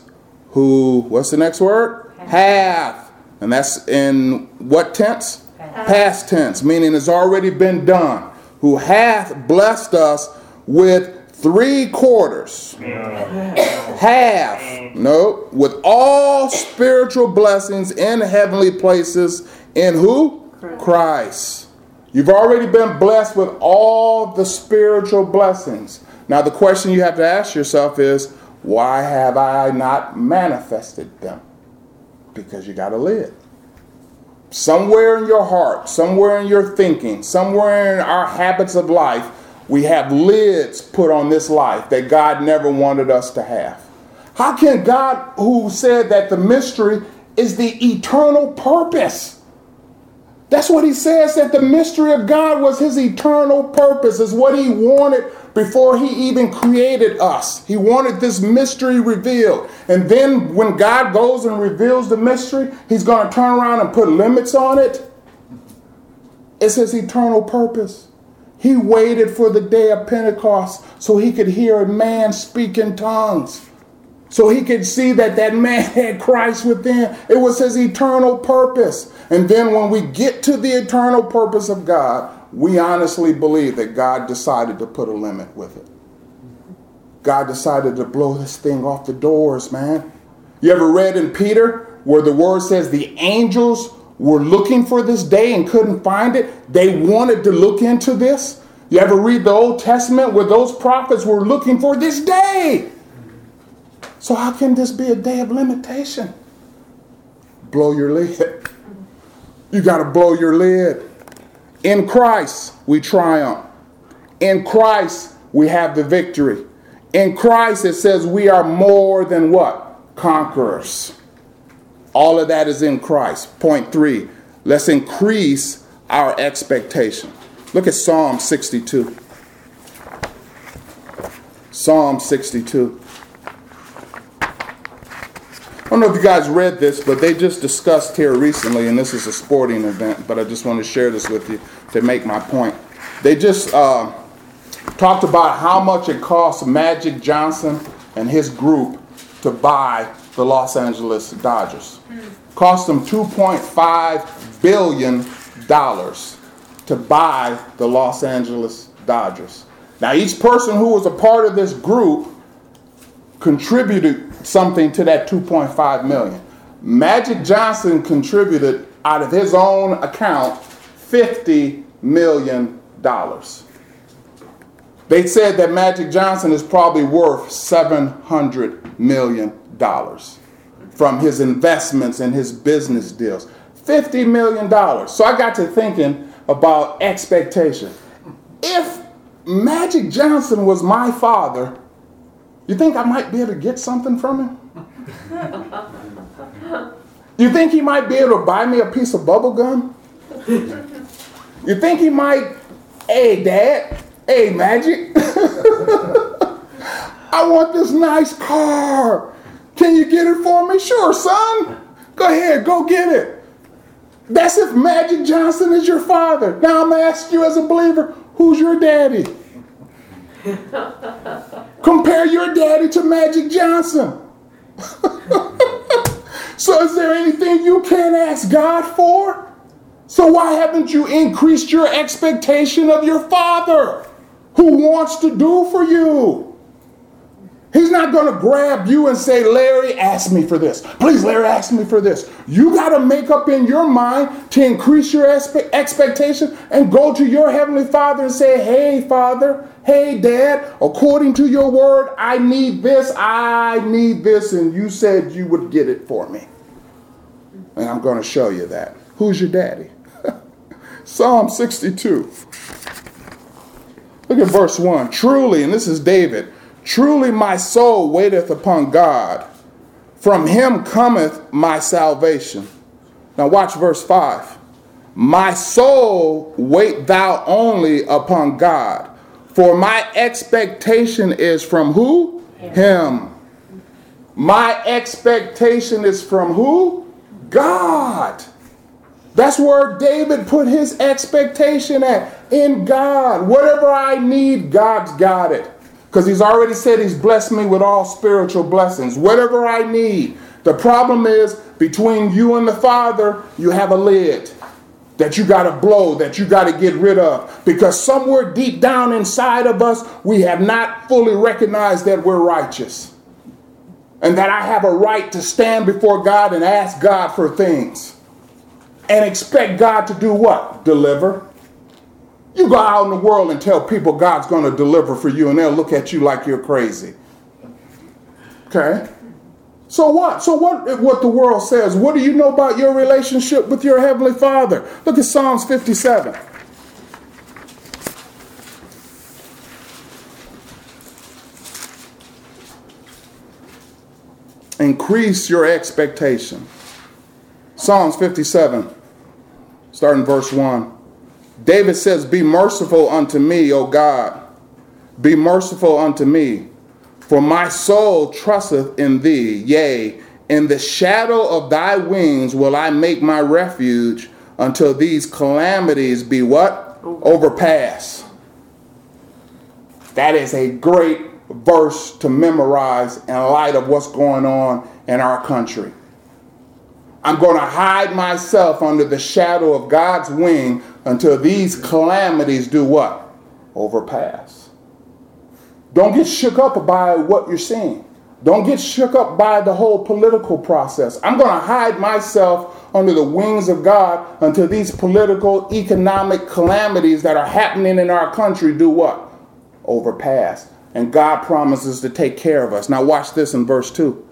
who, 0.49 1.05
what's 1.07 1.31
the 1.31 1.37
next 1.37 1.61
word? 1.61 2.11
Hath 2.17 3.10
and 3.41 3.51
that's 3.51 3.87
in 3.87 4.47
what 4.59 4.93
tense? 4.93 5.45
Past, 5.57 5.87
Past 5.87 6.29
tense, 6.29 6.63
meaning 6.63 6.93
it's 6.93 7.09
already 7.09 7.49
been 7.49 7.85
done. 7.85 8.31
Who 8.61 8.77
hath 8.77 9.47
blessed 9.47 9.93
us 9.93 10.29
with 10.67 11.21
three 11.33 11.87
quarters. 11.87 12.75
Half, 13.99 14.95
no, 14.95 15.49
with 15.51 15.75
all 15.83 16.49
spiritual 16.49 17.27
blessings 17.27 17.91
in 17.91 18.21
heavenly 18.21 18.71
places 18.71 19.51
in 19.75 19.95
who? 19.95 20.51
Christ. 20.59 20.83
Christ. 20.83 21.67
You've 22.13 22.29
already 22.29 22.67
been 22.67 22.99
blessed 22.99 23.35
with 23.35 23.49
all 23.59 24.27
the 24.27 24.45
spiritual 24.45 25.25
blessings. 25.25 26.03
Now, 26.27 26.41
the 26.41 26.51
question 26.51 26.91
you 26.91 27.01
have 27.01 27.15
to 27.15 27.25
ask 27.25 27.55
yourself 27.55 27.97
is 27.99 28.31
why 28.61 29.01
have 29.01 29.37
I 29.37 29.71
not 29.71 30.19
manifested 30.19 31.19
them? 31.21 31.41
Because 32.33 32.67
you 32.67 32.73
got 32.73 32.89
to 32.89 32.97
live. 32.97 33.33
Somewhere 34.49 35.17
in 35.17 35.27
your 35.27 35.45
heart, 35.45 35.87
somewhere 35.87 36.39
in 36.39 36.47
your 36.47 36.75
thinking, 36.75 37.23
somewhere 37.23 37.93
in 37.93 37.99
our 37.99 38.27
habits 38.27 38.75
of 38.75 38.89
life, 38.89 39.25
we 39.67 39.83
have 39.83 40.11
lids 40.11 40.81
put 40.81 41.11
on 41.11 41.29
this 41.29 41.49
life 41.49 41.89
that 41.89 42.09
God 42.09 42.43
never 42.43 42.69
wanted 42.69 43.09
us 43.09 43.31
to 43.31 43.43
have. 43.43 43.81
How 44.35 44.55
can 44.55 44.83
God, 44.83 45.33
who 45.37 45.69
said 45.69 46.09
that 46.09 46.29
the 46.29 46.37
mystery 46.37 47.01
is 47.37 47.55
the 47.57 47.77
eternal 47.85 48.51
purpose? 48.53 49.40
That's 50.51 50.69
what 50.69 50.83
he 50.83 50.93
says 50.93 51.35
that 51.35 51.53
the 51.53 51.61
mystery 51.61 52.11
of 52.11 52.27
God 52.27 52.61
was 52.61 52.77
his 52.77 52.97
eternal 52.97 53.63
purpose, 53.63 54.19
is 54.19 54.33
what 54.33 54.59
he 54.59 54.69
wanted 54.69 55.31
before 55.53 55.97
he 55.97 56.09
even 56.27 56.51
created 56.51 57.19
us. 57.21 57.65
He 57.65 57.77
wanted 57.77 58.19
this 58.19 58.41
mystery 58.41 58.99
revealed. 58.99 59.69
And 59.87 60.09
then 60.09 60.53
when 60.53 60.75
God 60.75 61.13
goes 61.13 61.45
and 61.45 61.57
reveals 61.57 62.09
the 62.09 62.17
mystery, 62.17 62.69
he's 62.89 63.05
going 63.05 63.29
to 63.29 63.33
turn 63.33 63.59
around 63.59 63.79
and 63.79 63.93
put 63.93 64.09
limits 64.09 64.53
on 64.53 64.77
it. 64.77 65.09
It's 66.59 66.75
his 66.75 66.93
eternal 66.93 67.41
purpose. 67.41 68.09
He 68.59 68.75
waited 68.75 69.31
for 69.31 69.49
the 69.49 69.61
day 69.61 69.89
of 69.89 70.05
Pentecost 70.05 70.83
so 71.01 71.17
he 71.17 71.31
could 71.31 71.47
hear 71.47 71.79
a 71.79 71.87
man 71.87 72.33
speak 72.33 72.77
in 72.77 72.97
tongues. 72.97 73.70
So 74.31 74.47
he 74.47 74.61
could 74.63 74.85
see 74.87 75.11
that 75.11 75.35
that 75.35 75.53
man 75.53 75.83
had 75.91 76.19
Christ 76.19 76.65
within. 76.65 77.15
It 77.29 77.37
was 77.37 77.59
his 77.59 77.77
eternal 77.77 78.37
purpose. 78.37 79.13
And 79.29 79.47
then 79.47 79.73
when 79.73 79.89
we 79.89 80.01
get 80.01 80.41
to 80.43 80.57
the 80.57 80.69
eternal 80.69 81.21
purpose 81.21 81.69
of 81.69 81.85
God, 81.85 82.39
we 82.53 82.79
honestly 82.79 83.33
believe 83.33 83.75
that 83.75 83.93
God 83.93 84.27
decided 84.27 84.79
to 84.79 84.87
put 84.87 85.09
a 85.09 85.13
limit 85.13 85.55
with 85.55 85.77
it. 85.77 85.85
God 87.23 87.47
decided 87.47 87.97
to 87.97 88.05
blow 88.05 88.33
this 88.33 88.57
thing 88.57 88.83
off 88.83 89.05
the 89.05 89.13
doors, 89.13 89.71
man. 89.71 90.11
You 90.61 90.71
ever 90.71 90.89
read 90.89 91.17
in 91.17 91.31
Peter 91.31 91.99
where 92.05 92.21
the 92.21 92.33
word 92.33 92.61
says 92.61 92.89
the 92.89 93.15
angels 93.19 93.93
were 94.17 94.39
looking 94.39 94.85
for 94.85 95.03
this 95.03 95.23
day 95.23 95.53
and 95.53 95.67
couldn't 95.67 96.03
find 96.03 96.35
it? 96.35 96.71
They 96.71 96.97
wanted 96.97 97.43
to 97.43 97.51
look 97.51 97.81
into 97.81 98.13
this. 98.13 98.63
You 98.89 98.99
ever 98.99 99.15
read 99.15 99.43
the 99.43 99.51
Old 99.51 99.79
Testament 99.79 100.33
where 100.33 100.45
those 100.45 100.73
prophets 100.73 101.25
were 101.25 101.45
looking 101.45 101.79
for 101.79 101.97
this 101.97 102.21
day? 102.21 102.91
So, 104.21 104.35
how 104.35 104.51
can 104.51 104.75
this 104.75 104.91
be 104.91 105.07
a 105.07 105.15
day 105.15 105.39
of 105.39 105.51
limitation? 105.51 106.31
Blow 107.71 107.91
your 107.91 108.11
lid. 108.11 108.69
You 109.71 109.81
got 109.81 109.97
to 109.97 110.05
blow 110.05 110.35
your 110.35 110.55
lid. 110.55 111.09
In 111.83 112.07
Christ, 112.07 112.75
we 112.85 113.01
triumph. 113.01 113.65
In 114.39 114.63
Christ, 114.63 115.33
we 115.53 115.69
have 115.69 115.95
the 115.95 116.03
victory. 116.03 116.63
In 117.13 117.35
Christ, 117.35 117.83
it 117.83 117.95
says 117.95 118.27
we 118.27 118.47
are 118.47 118.63
more 118.63 119.25
than 119.25 119.51
what? 119.51 119.99
Conquerors. 120.15 121.17
All 122.13 122.39
of 122.39 122.47
that 122.49 122.67
is 122.67 122.83
in 122.83 122.99
Christ. 122.99 123.59
Point 123.59 123.91
three, 123.91 124.29
let's 124.65 124.87
increase 124.87 125.83
our 126.11 126.39
expectation. 126.39 127.33
Look 127.73 127.87
at 127.87 127.95
Psalm 127.95 128.37
62. 128.37 129.17
Psalm 131.71 132.19
62. 132.19 133.00
I 135.91 135.95
don't 135.95 135.99
know 135.99 136.09
if 136.09 136.15
you 136.15 136.23
guys 136.23 136.47
read 136.47 136.79
this, 136.79 137.03
but 137.03 137.19
they 137.19 137.33
just 137.33 137.59
discussed 137.59 138.15
here 138.15 138.33
recently, 138.33 138.87
and 138.87 138.97
this 138.97 139.13
is 139.13 139.27
a 139.27 139.33
sporting 139.33 139.83
event, 139.83 140.25
but 140.25 140.39
I 140.39 140.45
just 140.45 140.65
want 140.65 140.79
to 140.79 140.89
share 140.89 141.09
this 141.09 141.27
with 141.27 141.49
you 141.49 141.59
to 141.91 142.01
make 142.01 142.25
my 142.25 142.39
point. 142.39 142.73
They 143.23 143.35
just 143.35 143.73
uh, 143.73 144.13
talked 144.95 145.25
about 145.25 145.59
how 145.59 145.81
much 145.81 146.07
it 146.07 146.21
cost 146.21 146.65
Magic 146.65 147.21
Johnson 147.21 147.77
and 148.15 148.29
his 148.29 148.47
group 148.49 149.01
to 149.41 149.51
buy 149.51 150.09
the 150.37 150.45
Los 150.45 150.77
Angeles 150.77 151.31
Dodgers. 151.31 151.99
Cost 152.55 152.87
them 152.87 153.01
$2.5 153.01 154.61
billion 154.61 155.25
to 156.85 156.95
buy 156.95 157.59
the 157.75 157.85
Los 157.85 158.23
Angeles 158.23 158.87
Dodgers. 159.05 159.65
Now, 159.99 160.13
each 160.13 160.39
person 160.39 160.77
who 160.77 160.93
was 160.93 161.05
a 161.05 161.11
part 161.11 161.45
of 161.45 161.57
this 161.57 161.73
group 161.73 162.29
contributed 163.41 164.33
something 164.45 164.91
to 164.93 165.03
that 165.05 165.29
2.5 165.29 166.05
million. 166.07 166.41
Magic 166.81 167.43
Johnson 167.43 168.01
contributed 168.03 168.87
out 169.05 169.21
of 169.21 169.31
his 169.31 169.53
own 169.53 169.93
account 170.03 170.61
50 170.63 171.83
million 172.01 172.79
dollars. 173.01 173.65
They 175.09 175.27
said 175.27 175.57
that 175.57 175.71
Magic 175.71 176.11
Johnson 176.11 176.53
is 176.53 176.63
probably 176.63 177.03
worth 177.03 177.51
700 177.51 178.99
million 178.99 179.53
dollars. 179.77 180.37
from 180.95 181.19
his 181.19 181.39
investments 181.39 182.19
and 182.19 182.33
his 182.33 182.51
business 182.53 183.11
deals. 183.11 183.47
$50 183.85 184.27
million. 184.27 184.69
So 185.07 185.25
I 185.25 185.35
got 185.37 185.55
to 185.55 185.65
thinking 185.67 186.31
about 186.47 187.01
expectation. 187.01 187.91
If 188.61 189.01
Magic 189.45 190.11
Johnson 190.11 190.65
was 190.65 190.83
my 190.83 191.11
father, 191.11 191.75
you 192.71 192.77
think 192.77 192.95
I 192.95 193.03
might 193.03 193.31
be 193.31 193.41
able 193.41 193.53
to 193.53 193.59
get 193.59 193.77
something 193.79 194.17
from 194.17 194.39
him? 194.39 194.57
you 197.37 197.51
think 197.51 197.73
he 197.73 197.81
might 197.81 198.07
be 198.07 198.15
able 198.15 198.39
to 198.39 198.45
buy 198.45 198.65
me 198.65 198.79
a 198.79 198.85
piece 198.85 199.13
of 199.13 199.25
bubble 199.25 199.53
gum? 199.53 199.93
You 200.47 201.79
think 201.79 201.99
he 201.99 202.09
might, 202.09 202.55
hey, 203.07 203.43
Dad, 203.43 204.01
hey, 204.25 204.51
Magic, 204.51 205.11
I 207.33 207.45
want 207.47 207.73
this 207.73 207.91
nice 207.91 208.37
car. 208.37 209.33
Can 209.75 209.97
you 209.97 210.05
get 210.09 210.25
it 210.27 210.41
for 210.41 210.65
me? 210.65 210.79
Sure, 210.79 211.13
son. 211.13 211.77
Go 212.15 212.25
ahead, 212.25 212.63
go 212.63 212.85
get 212.85 213.09
it. 213.09 213.43
That's 214.29 214.57
if 214.57 214.73
Magic 214.73 215.25
Johnson 215.25 215.73
is 215.73 215.87
your 215.87 215.99
father. 215.99 216.57
Now 216.61 216.83
I'm 216.83 216.89
going 216.89 217.01
to 217.01 217.07
ask 217.07 217.33
you 217.33 217.43
as 217.43 217.57
a 217.57 217.67
believer, 217.67 218.15
who's 218.35 218.59
your 218.59 218.79
daddy? 218.79 219.25
Compare 221.83 222.25
your 222.25 222.53
daddy 222.53 222.89
to 222.89 223.03
Magic 223.03 223.51
Johnson. 223.51 224.19
so 226.57 226.81
is 226.81 226.95
there 226.95 227.13
anything 227.13 227.63
you 227.63 227.81
can't 227.81 228.15
ask 228.15 228.49
God 228.49 228.81
for? 228.95 229.53
So 230.07 230.27
why 230.27 230.53
haven't 230.53 230.91
you 230.91 231.05
increased 231.05 231.71
your 231.71 231.87
expectation 231.87 232.89
of 232.89 233.03
your 233.03 233.29
father 233.29 234.07
who 234.55 234.77
wants 234.77 235.17
to 235.17 235.37
do 235.37 235.69
for 235.69 235.83
you? 235.83 236.50
He's 237.73 237.89
not 237.89 238.11
going 238.11 238.33
to 238.33 238.37
grab 238.37 238.87
you 238.87 239.07
and 239.07 239.17
say, 239.17 239.45
Larry, 239.45 239.97
ask 239.97 240.31
me 240.31 240.45
for 240.45 240.57
this. 240.57 240.81
Please, 240.99 241.23
Larry, 241.23 241.45
ask 241.45 241.71
me 241.71 241.85
for 241.85 242.01
this. 242.01 242.29
You 242.45 242.75
got 242.75 242.89
to 242.89 242.99
make 242.99 243.29
up 243.29 243.47
in 243.47 243.65
your 243.65 243.87
mind 243.87 244.51
to 244.51 244.65
increase 244.65 245.13
your 245.13 245.25
expe- 245.25 245.69
expectation 245.71 246.57
and 246.69 246.91
go 246.91 247.13
to 247.13 247.25
your 247.25 247.49
Heavenly 247.49 247.85
Father 247.85 248.23
and 248.23 248.31
say, 248.31 248.61
Hey, 248.61 249.07
Father, 249.07 249.69
hey, 249.85 250.19
Dad, 250.19 250.73
according 250.81 251.33
to 251.35 251.47
your 251.47 251.71
word, 251.71 252.13
I 252.17 252.39
need 252.39 252.83
this, 252.83 253.13
I 253.15 253.79
need 253.85 254.23
this, 254.23 254.51
and 254.51 254.73
you 254.73 254.89
said 254.89 255.31
you 255.31 255.47
would 255.47 255.71
get 255.71 255.87
it 255.87 256.07
for 256.09 256.27
me. 256.27 256.47
And 257.77 257.87
I'm 257.87 258.01
going 258.01 258.17
to 258.17 258.23
show 258.23 258.49
you 258.49 258.67
that. 258.67 258.97
Who's 259.15 259.39
your 259.39 259.49
daddy? 259.49 259.89
Psalm 261.05 261.47
62. 261.47 262.29
Look 264.27 264.39
at 264.39 264.47
verse 264.47 264.77
1. 264.77 265.11
Truly, 265.11 265.63
and 265.63 265.73
this 265.73 265.87
is 265.87 266.01
David. 266.01 266.51
Truly 266.83 267.31
my 267.31 267.57
soul 267.57 268.11
waiteth 268.11 268.49
upon 268.49 268.91
God. 268.91 269.45
From 270.15 270.47
him 270.47 270.83
cometh 270.83 271.51
my 271.51 271.79
salvation. 271.79 272.67
Now 273.37 273.47
watch 273.47 273.75
verse 273.75 274.03
5. 274.05 274.57
My 275.15 275.53
soul 275.53 276.53
wait 276.57 277.07
thou 277.07 277.43
only 277.45 278.03
upon 278.05 278.57
God. 278.57 279.09
For 279.47 279.75
my 279.75 280.07
expectation 280.15 281.33
is 281.33 281.63
from 281.63 281.93
who? 281.93 282.43
Him. 282.57 283.29
My 284.35 284.81
expectation 284.85 286.05
is 286.05 286.23
from 286.23 286.53
who? 286.53 287.11
God. 287.49 288.43
That's 289.35 289.59
where 289.59 289.97
David 289.97 290.47
put 290.47 290.67
his 290.67 290.99
expectation 290.99 292.03
at 292.03 292.33
in 292.51 292.85
God. 292.85 293.47
Whatever 293.47 293.91
I 293.91 294.17
need, 294.19 294.71
God's 294.71 295.11
got 295.13 295.51
it. 295.51 295.69
Because 296.11 296.25
he's 296.25 296.41
already 296.41 296.73
said 296.73 296.99
he's 296.99 297.17
blessed 297.17 297.53
me 297.53 297.65
with 297.65 297.81
all 297.81 298.03
spiritual 298.03 298.65
blessings. 298.65 299.17
Whatever 299.17 299.65
I 299.65 299.89
need. 299.89 300.37
The 300.65 300.73
problem 300.73 301.25
is 301.25 301.53
between 301.79 302.31
you 302.33 302.55
and 302.55 302.67
the 302.67 302.75
Father, 302.75 303.43
you 303.57 303.69
have 303.69 303.91
a 303.91 303.95
lid 303.95 304.51
that 305.15 305.37
you 305.37 305.45
got 305.45 305.63
to 305.63 305.71
blow, 305.71 306.15
that 306.15 306.37
you 306.37 306.45
got 306.45 306.65
to 306.65 306.77
get 306.77 306.95
rid 306.95 307.17
of. 307.17 307.63
Because 307.63 307.97
somewhere 307.97 308.53
deep 308.53 308.81
down 308.81 309.13
inside 309.13 309.67
of 309.67 309.81
us, 309.81 310.03
we 310.25 310.41
have 310.41 310.59
not 310.59 311.07
fully 311.07 311.33
recognized 311.33 312.03
that 312.05 312.21
we're 312.25 312.39
righteous. 312.39 313.13
And 314.21 314.37
that 314.37 314.49
I 314.49 314.65
have 314.65 314.83
a 314.83 314.91
right 314.91 315.31
to 315.31 315.41
stand 315.41 315.85
before 315.85 316.23
God 316.23 316.53
and 316.53 316.61
ask 316.61 316.99
God 316.99 317.29
for 317.29 317.55
things. 317.55 318.17
And 319.07 319.23
expect 319.23 319.79
God 319.79 320.07
to 320.07 320.13
do 320.13 320.33
what? 320.33 320.83
Deliver. 320.83 321.47
You 322.53 322.67
go 322.67 322.77
out 322.77 323.05
in 323.05 323.09
the 323.11 323.15
world 323.15 323.51
and 323.51 323.61
tell 323.61 323.81
people 323.81 324.13
God's 324.13 324.47
going 324.47 324.69
to 324.69 324.75
deliver 324.75 325.15
for 325.15 325.29
you, 325.29 325.49
and 325.49 325.57
they'll 325.57 325.71
look 325.71 325.93
at 325.93 326.11
you 326.11 326.19
like 326.19 326.45
you're 326.45 326.61
crazy. 326.61 327.13
Okay? 328.67 329.09
So 329.87 330.09
what? 330.09 330.41
So 330.41 330.55
what 330.55 331.01
what 331.01 331.21
the 331.21 331.27
world 331.27 331.63
says? 331.63 331.95
What 331.95 332.15
do 332.15 332.21
you 332.21 332.33
know 332.33 332.53
about 332.53 332.77
your 332.77 332.93
relationship 332.93 333.67
with 333.67 333.83
your 333.83 333.99
heavenly 333.99 334.33
Father? 334.33 334.87
Look 335.05 335.17
at 335.17 335.25
Psalms 335.25 335.65
57. 335.65 336.33
Increase 344.79 345.49
your 345.49 345.65
expectation. 345.65 346.65
Psalms 347.75 348.15
57, 348.15 348.89
starting 349.91 350.25
verse 350.25 350.51
1. 350.51 351.00
David 351.63 351.95
says, 351.95 352.25
Be 352.25 352.43
merciful 352.43 353.09
unto 353.09 353.39
me, 353.39 353.71
O 353.71 353.87
God. 353.87 354.41
Be 355.19 355.35
merciful 355.35 355.97
unto 355.97 356.25
me, 356.25 356.67
for 357.19 357.41
my 357.41 357.69
soul 357.69 358.31
trusteth 358.31 358.97
in 358.97 359.21
thee. 359.21 359.57
Yea, 359.57 360.21
in 360.49 360.67
the 360.67 360.79
shadow 360.79 361.47
of 361.47 361.69
thy 361.69 361.97
wings 361.97 362.55
will 362.55 362.75
I 362.75 362.89
make 362.89 363.21
my 363.21 363.39
refuge 363.39 364.29
until 364.57 364.93
these 364.93 365.25
calamities 365.25 366.23
be 366.23 366.41
what? 366.41 366.99
Overpass. 367.03 368.25
That 370.15 370.35
is 370.35 370.53
a 370.53 370.71
great 370.71 371.21
verse 371.49 372.17
to 372.17 372.29
memorize 372.29 373.17
in 373.25 373.35
light 373.35 373.75
of 373.75 373.87
what's 373.87 374.11
going 374.11 374.45
on 374.45 374.87
in 375.07 375.19
our 375.19 375.43
country. 375.45 375.91
I'm 377.23 377.39
going 377.39 377.55
to 377.55 377.65
hide 377.65 378.15
myself 378.15 378.81
under 378.81 379.03
the 379.03 379.19
shadow 379.19 379.73
of 379.73 379.89
God's 379.89 380.29
wing 380.29 380.81
until 381.05 381.37
these 381.37 381.75
calamities 381.75 382.67
do 382.67 382.83
what? 382.83 383.29
Overpass. 383.75 384.69
Don't 385.93 386.15
get 386.15 386.25
shook 386.25 386.57
up 386.57 386.85
by 386.87 387.15
what 387.15 387.47
you're 387.47 387.57
seeing. 387.57 388.05
Don't 388.43 388.65
get 388.65 388.79
shook 388.79 389.13
up 389.13 389.37
by 389.37 389.61
the 389.61 389.73
whole 389.73 390.03
political 390.03 390.57
process. 390.57 391.19
I'm 391.21 391.37
going 391.37 391.53
to 391.53 391.65
hide 391.65 391.99
myself 391.99 392.89
under 392.95 393.13
the 393.13 393.23
wings 393.23 393.69
of 393.69 393.83
God 393.83 394.41
until 394.41 394.67
these 394.67 394.89
political, 394.89 395.71
economic 395.71 396.47
calamities 396.47 397.21
that 397.21 397.37
are 397.37 397.45
happening 397.45 397.99
in 397.99 398.09
our 398.09 398.33
country 398.33 398.75
do 398.75 398.89
what? 398.89 399.31
Overpass. 399.85 400.71
And 400.95 401.13
God 401.13 401.43
promises 401.43 402.01
to 402.01 402.09
take 402.09 402.35
care 402.35 402.65
of 402.65 402.73
us. 402.73 402.89
Now, 402.89 403.03
watch 403.03 403.33
this 403.33 403.53
in 403.53 403.65
verse 403.65 403.91
2. 403.91 404.27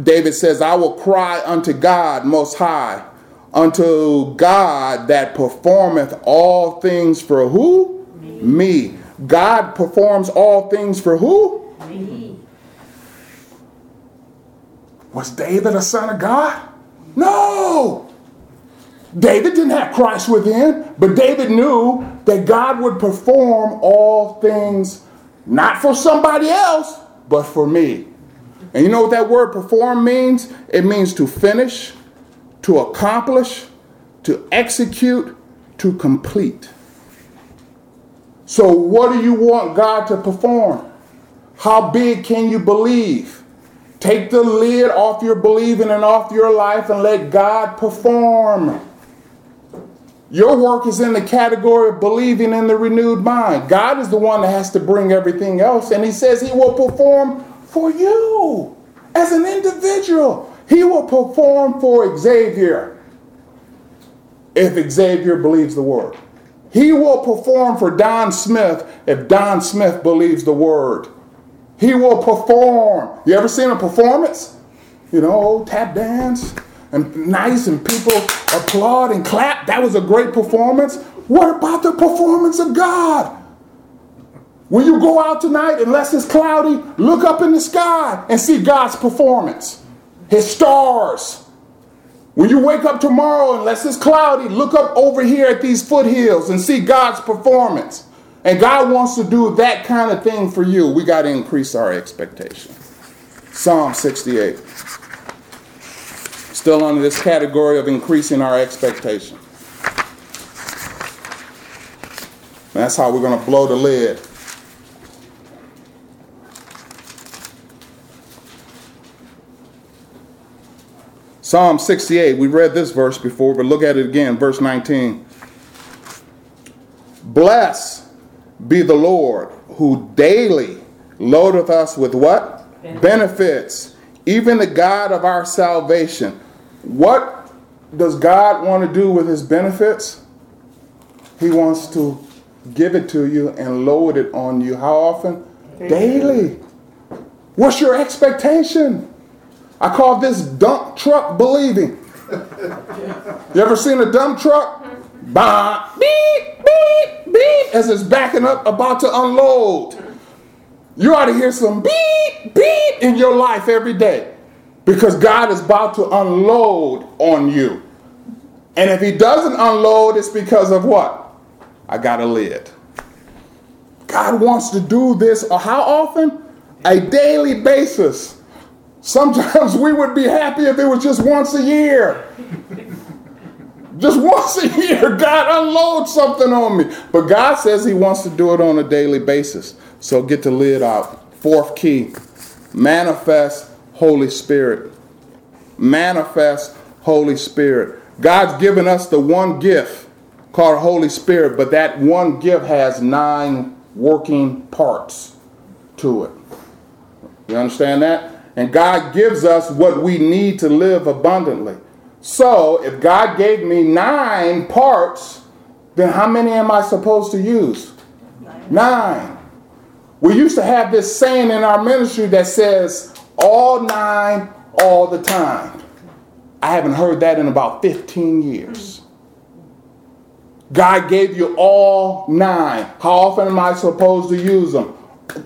David 0.00 0.34
says, 0.34 0.62
I 0.62 0.74
will 0.74 0.94
cry 0.94 1.42
unto 1.44 1.72
God 1.72 2.24
most 2.24 2.56
high, 2.56 3.04
unto 3.52 4.34
God 4.36 5.08
that 5.08 5.34
performeth 5.34 6.18
all 6.24 6.80
things 6.80 7.20
for 7.20 7.48
who? 7.48 8.06
Me. 8.20 8.42
Me. 8.42 8.98
God 9.26 9.72
performs 9.72 10.28
all 10.28 10.68
things 10.68 11.00
for 11.00 11.16
who? 11.16 11.74
Me. 11.88 12.36
Was 15.12 15.30
David 15.30 15.74
a 15.74 15.82
son 15.82 16.08
of 16.08 16.18
God? 16.20 16.68
No. 17.16 18.08
David 19.18 19.54
didn't 19.54 19.70
have 19.70 19.94
Christ 19.94 20.28
within, 20.28 20.94
but 20.98 21.14
David 21.14 21.50
knew 21.50 22.06
that 22.24 22.46
God 22.46 22.80
would 22.80 22.98
perform 22.98 23.78
all 23.82 24.40
things 24.40 25.04
not 25.44 25.82
for 25.82 25.94
somebody 25.94 26.48
else, 26.48 26.98
but 27.28 27.42
for 27.42 27.66
me. 27.66 28.11
And 28.74 28.84
you 28.84 28.90
know 28.90 29.02
what 29.02 29.10
that 29.10 29.28
word 29.28 29.52
perform 29.52 30.04
means? 30.04 30.52
It 30.68 30.84
means 30.84 31.12
to 31.14 31.26
finish, 31.26 31.92
to 32.62 32.78
accomplish, 32.78 33.66
to 34.22 34.48
execute, 34.50 35.36
to 35.78 35.92
complete. 35.94 36.70
So, 38.46 38.72
what 38.72 39.12
do 39.12 39.22
you 39.22 39.34
want 39.34 39.76
God 39.76 40.06
to 40.06 40.16
perform? 40.16 40.90
How 41.58 41.90
big 41.90 42.24
can 42.24 42.50
you 42.50 42.58
believe? 42.58 43.42
Take 44.00 44.30
the 44.30 44.42
lid 44.42 44.90
off 44.90 45.22
your 45.22 45.36
believing 45.36 45.90
and 45.90 46.04
off 46.04 46.32
your 46.32 46.52
life 46.52 46.90
and 46.90 47.02
let 47.02 47.30
God 47.30 47.76
perform. 47.76 48.80
Your 50.30 50.56
work 50.56 50.86
is 50.86 50.98
in 50.98 51.12
the 51.12 51.20
category 51.20 51.90
of 51.90 52.00
believing 52.00 52.52
in 52.52 52.66
the 52.66 52.76
renewed 52.76 53.22
mind. 53.22 53.68
God 53.68 53.98
is 53.98 54.08
the 54.08 54.16
one 54.16 54.40
that 54.40 54.48
has 54.48 54.70
to 54.70 54.80
bring 54.80 55.12
everything 55.12 55.60
else, 55.60 55.90
and 55.90 56.02
He 56.04 56.10
says 56.10 56.40
He 56.40 56.50
will 56.50 56.72
perform 56.72 57.44
for 57.72 57.90
you 57.90 58.76
as 59.14 59.32
an 59.32 59.44
individual. 59.46 60.54
He 60.68 60.84
will 60.84 61.04
perform 61.04 61.80
for 61.80 62.16
Xavier 62.16 63.02
if 64.54 64.90
Xavier 64.90 65.36
believes 65.36 65.74
the 65.74 65.82
word. 65.82 66.16
He 66.72 66.92
will 66.92 67.18
perform 67.18 67.76
for 67.76 67.90
Don 67.90 68.32
Smith 68.32 68.86
if 69.06 69.28
Don 69.28 69.60
Smith 69.60 70.02
believes 70.02 70.44
the 70.44 70.52
word. 70.52 71.08
He 71.78 71.94
will 71.94 72.22
perform. 72.22 73.20
You 73.26 73.34
ever 73.34 73.48
seen 73.48 73.70
a 73.70 73.76
performance? 73.76 74.56
you 75.12 75.20
know, 75.20 75.64
tap 75.66 75.94
dance 75.94 76.54
and 76.90 77.28
nice 77.28 77.66
and 77.66 77.84
people 77.86 78.16
applaud 78.54 79.12
and 79.12 79.24
clap. 79.24 79.66
That 79.66 79.82
was 79.82 79.94
a 79.94 80.00
great 80.00 80.32
performance. 80.32 80.96
What 81.28 81.56
about 81.56 81.82
the 81.82 81.92
performance 81.92 82.58
of 82.58 82.74
God? 82.74 83.38
When 84.72 84.86
you 84.86 84.98
go 85.00 85.22
out 85.22 85.42
tonight, 85.42 85.82
unless 85.82 86.14
it's 86.14 86.24
cloudy, 86.24 86.82
look 86.96 87.24
up 87.24 87.42
in 87.42 87.52
the 87.52 87.60
sky 87.60 88.24
and 88.30 88.40
see 88.40 88.62
God's 88.62 88.96
performance, 88.96 89.84
His 90.30 90.50
stars. 90.50 91.44
When 92.32 92.48
you 92.48 92.58
wake 92.58 92.86
up 92.86 92.98
tomorrow, 92.98 93.58
unless 93.58 93.84
it's 93.84 93.98
cloudy, 93.98 94.48
look 94.48 94.72
up 94.72 94.96
over 94.96 95.22
here 95.22 95.48
at 95.48 95.60
these 95.60 95.86
foothills 95.86 96.48
and 96.48 96.58
see 96.58 96.80
God's 96.80 97.20
performance. 97.20 98.06
And 98.44 98.58
God 98.58 98.90
wants 98.90 99.14
to 99.16 99.24
do 99.24 99.54
that 99.56 99.84
kind 99.84 100.10
of 100.10 100.24
thing 100.24 100.50
for 100.50 100.62
you. 100.62 100.88
We 100.88 101.04
got 101.04 101.22
to 101.22 101.28
increase 101.28 101.74
our 101.74 101.92
expectation. 101.92 102.74
Psalm 103.50 103.92
68. 103.92 104.56
Still 106.56 106.82
under 106.82 107.02
this 107.02 107.20
category 107.20 107.78
of 107.78 107.88
increasing 107.88 108.40
our 108.40 108.58
expectation. 108.58 109.38
That's 112.72 112.96
how 112.96 113.12
we're 113.12 113.20
going 113.20 113.38
to 113.38 113.44
blow 113.44 113.66
the 113.66 113.76
lid. 113.76 114.18
Psalm 121.52 121.78
68, 121.78 122.38
we 122.38 122.46
read 122.46 122.72
this 122.72 122.92
verse 122.92 123.18
before, 123.18 123.54
but 123.54 123.66
look 123.66 123.82
at 123.82 123.98
it 123.98 124.06
again, 124.06 124.38
verse 124.38 124.58
19. 124.58 125.22
Bless 127.24 128.08
be 128.68 128.80
the 128.80 128.94
Lord, 128.94 129.50
who 129.74 130.10
daily 130.14 130.78
loadeth 131.18 131.68
us 131.68 131.98
with 131.98 132.14
what? 132.14 132.64
Benefits. 132.82 133.02
Benefits. 133.02 133.96
Even 134.24 134.56
the 134.56 134.66
God 134.66 135.12
of 135.12 135.26
our 135.26 135.44
salvation. 135.44 136.40
What 136.84 137.52
does 137.94 138.18
God 138.18 138.66
want 138.66 138.88
to 138.88 139.00
do 139.00 139.10
with 139.10 139.28
his 139.28 139.42
benefits? 139.42 140.24
He 141.38 141.50
wants 141.50 141.86
to 141.88 142.18
give 142.72 142.94
it 142.94 143.10
to 143.10 143.26
you 143.26 143.50
and 143.50 143.84
load 143.84 144.16
it 144.16 144.32
on 144.32 144.62
you. 144.62 144.74
How 144.74 144.94
often? 144.94 145.44
Daily. 145.78 146.58
What's 147.56 147.78
your 147.78 147.94
expectation? 147.94 149.11
I 149.82 149.94
call 149.94 150.20
this 150.20 150.42
dump 150.42 150.96
truck 150.96 151.36
believing. 151.36 151.98
you 152.30 153.60
ever 153.60 153.74
seen 153.74 154.00
a 154.00 154.12
dump 154.12 154.38
truck? 154.38 154.86
Bah, 155.24 155.92
beep, 155.98 156.56
beep, 156.58 157.24
beep, 157.26 157.74
as 157.74 157.90
it's 157.90 158.04
backing 158.04 158.44
up, 158.44 158.64
about 158.64 159.00
to 159.00 159.08
unload. 159.08 160.16
You 160.96 161.14
ought 161.16 161.26
to 161.26 161.34
hear 161.34 161.50
some 161.50 161.82
beep, 161.82 162.54
beep 162.54 162.94
in 163.02 163.16
your 163.16 163.34
life 163.34 163.68
every 163.68 163.94
day 163.94 164.36
because 164.84 165.16
God 165.16 165.50
is 165.50 165.60
about 165.60 165.94
to 165.94 166.08
unload 166.10 167.04
on 167.18 167.50
you. 167.50 167.82
And 168.76 168.88
if 168.88 169.00
He 169.00 169.10
doesn't 169.10 169.54
unload, 169.54 170.16
it's 170.16 170.28
because 170.28 170.70
of 170.70 170.84
what? 170.84 171.34
I 171.88 171.98
got 171.98 172.20
a 172.20 172.26
lid. 172.26 172.70
God 174.06 174.40
wants 174.40 174.70
to 174.70 174.80
do 174.80 175.16
this 175.16 175.44
how 175.50 175.82
often? 175.82 176.40
A 176.84 177.00
daily 177.00 177.60
basis. 177.62 178.41
Sometimes 179.02 179.76
we 179.76 179.92
would 179.92 180.14
be 180.14 180.22
happy 180.22 180.62
if 180.62 180.78
it 180.78 180.86
was 180.86 181.02
just 181.02 181.22
once 181.22 181.54
a 181.54 181.62
year. 181.62 182.24
just 183.98 184.20
once 184.20 184.56
a 184.58 184.68
year, 184.80 185.16
God 185.16 185.64
unloads 185.64 186.14
something 186.14 186.52
on 186.52 186.78
me. 186.78 186.96
But 187.10 187.22
God 187.22 187.56
says 187.56 187.84
He 187.84 187.94
wants 187.94 188.22
to 188.22 188.30
do 188.30 188.54
it 188.54 188.60
on 188.60 188.78
a 188.78 188.88
daily 188.88 189.18
basis. 189.18 189.74
So 190.00 190.22
get 190.22 190.44
the 190.44 190.52
lid 190.52 190.82
out. 190.82 191.34
Fourth 191.34 191.74
key 191.74 192.14
manifest 192.72 193.70
Holy 193.94 194.30
Spirit. 194.30 194.92
Manifest 195.76 196.76
Holy 197.00 197.36
Spirit. 197.36 198.00
God's 198.20 198.60
given 198.60 198.86
us 198.86 199.08
the 199.08 199.20
one 199.20 199.58
gift 199.58 200.08
called 200.52 200.78
Holy 200.78 201.08
Spirit, 201.08 201.56
but 201.56 201.72
that 201.72 201.98
one 201.98 202.38
gift 202.38 202.66
has 202.66 203.02
nine 203.02 203.76
working 203.96 204.62
parts 204.68 205.34
to 205.96 206.24
it. 206.24 206.30
You 207.48 207.56
understand 207.56 208.02
that? 208.02 208.31
And 208.56 208.72
God 208.72 209.14
gives 209.14 209.44
us 209.44 209.70
what 209.70 210.02
we 210.02 210.18
need 210.18 210.58
to 210.60 210.68
live 210.68 211.06
abundantly. 211.06 211.76
So 212.20 212.82
if 212.84 213.00
God 213.00 213.36
gave 213.36 213.64
me 213.64 213.82
nine 213.82 214.66
parts, 214.66 215.42
then 215.94 216.12
how 216.12 216.26
many 216.26 216.52
am 216.52 216.70
I 216.70 216.82
supposed 216.82 217.32
to 217.32 217.40
use? 217.40 217.92
Nine. 218.70 219.38
We 220.20 220.34
used 220.34 220.54
to 220.56 220.62
have 220.62 220.92
this 220.92 221.18
saying 221.18 221.50
in 221.50 221.64
our 221.64 221.82
ministry 221.82 222.26
that 222.26 222.46
says, 222.46 223.14
all 223.36 223.80
nine, 223.80 224.48
all 224.74 225.06
the 225.06 225.20
time. 225.20 225.82
I 226.62 226.72
haven't 226.74 226.92
heard 226.92 227.20
that 227.20 227.38
in 227.40 227.48
about 227.48 227.82
15 227.82 228.42
years. 228.42 229.00
God 230.72 231.10
gave 231.10 231.36
you 231.36 231.54
all 231.56 232.26
nine. 232.28 232.84
How 233.00 233.10
often 233.10 233.48
am 233.48 233.58
I 233.58 233.74
supposed 233.74 234.30
to 234.30 234.36
use 234.36 234.72
them? 234.72 234.96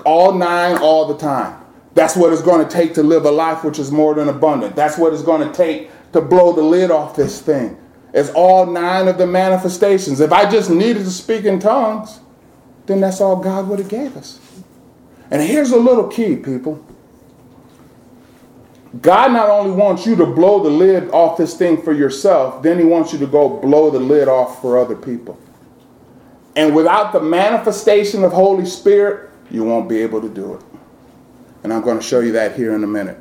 All 0.05 0.33
nine, 0.33 0.77
all 0.77 1.07
the 1.07 1.17
time. 1.17 1.66
That's 1.97 2.15
what 2.15 2.31
it's 2.31 2.43
going 2.43 2.63
to 2.63 2.71
take 2.71 2.93
to 2.95 3.03
live 3.03 3.25
a 3.25 3.31
life 3.31 3.65
which 3.65 3.79
is 3.79 3.91
more 3.91 4.15
than 4.15 4.29
abundant. 4.29 4.77
That's 4.77 4.99
what 4.99 5.15
it's 5.15 5.23
going 5.23 5.49
to 5.49 5.55
take 5.55 5.91
to 6.13 6.21
blow 6.21 6.53
the 6.53 6.63
lid 6.63 6.91
off 6.91 7.17
this 7.17 7.41
thing. 7.41 7.79
It's 8.13 8.29
all 8.31 8.67
nine 8.67 9.09
of 9.09 9.17
the 9.17 9.27
manifestations. 9.27 10.21
If 10.21 10.31
I 10.31 10.49
just 10.49 10.69
needed 10.69 11.05
to 11.05 11.11
speak 11.11 11.47
in 11.47 11.59
tongues, 11.59 12.21
then 12.85 13.01
that's 13.01 13.23
all 13.23 13.37
God 13.37 13.67
would 13.69 13.79
have 13.79 13.89
gave 13.89 14.15
us. 14.15 14.39
And 15.31 15.41
here's 15.41 15.71
a 15.71 15.79
little 15.79 16.07
key, 16.07 16.37
people. 16.37 16.85
God 19.01 19.33
not 19.33 19.49
only 19.49 19.71
wants 19.71 20.05
you 20.05 20.17
to 20.17 20.27
blow 20.27 20.63
the 20.63 20.69
lid 20.69 21.09
off 21.13 21.39
this 21.39 21.57
thing 21.57 21.81
for 21.81 21.95
yourself, 21.95 22.63
then 22.63 22.79
he 22.79 22.85
wants 22.85 23.15
you 23.15 23.19
to 23.21 23.27
go 23.27 23.49
blow 23.49 23.89
the 23.89 23.99
lid 23.99 24.29
off 24.29 24.61
for 24.61 24.77
other 24.77 24.97
people. 24.97 25.39
And 26.57 26.75
without 26.75 27.15
the 27.15 27.21
manifestation 27.21 28.23
of 28.23 28.33
Holy 28.33 28.67
Spirit, 28.67 29.31
you 29.51 29.65
won't 29.65 29.89
be 29.89 29.97
able 30.03 30.21
to 30.21 30.29
do 30.29 30.53
it. 30.57 30.76
And 31.67 31.73
I'm 31.73 31.83
going 31.83 31.99
to 31.99 32.03
show 32.03 32.21
you 32.21 32.31
that 32.31 32.55
here 32.55 32.77
in 32.77 32.85
a 32.85 32.87
minute. 32.87 33.19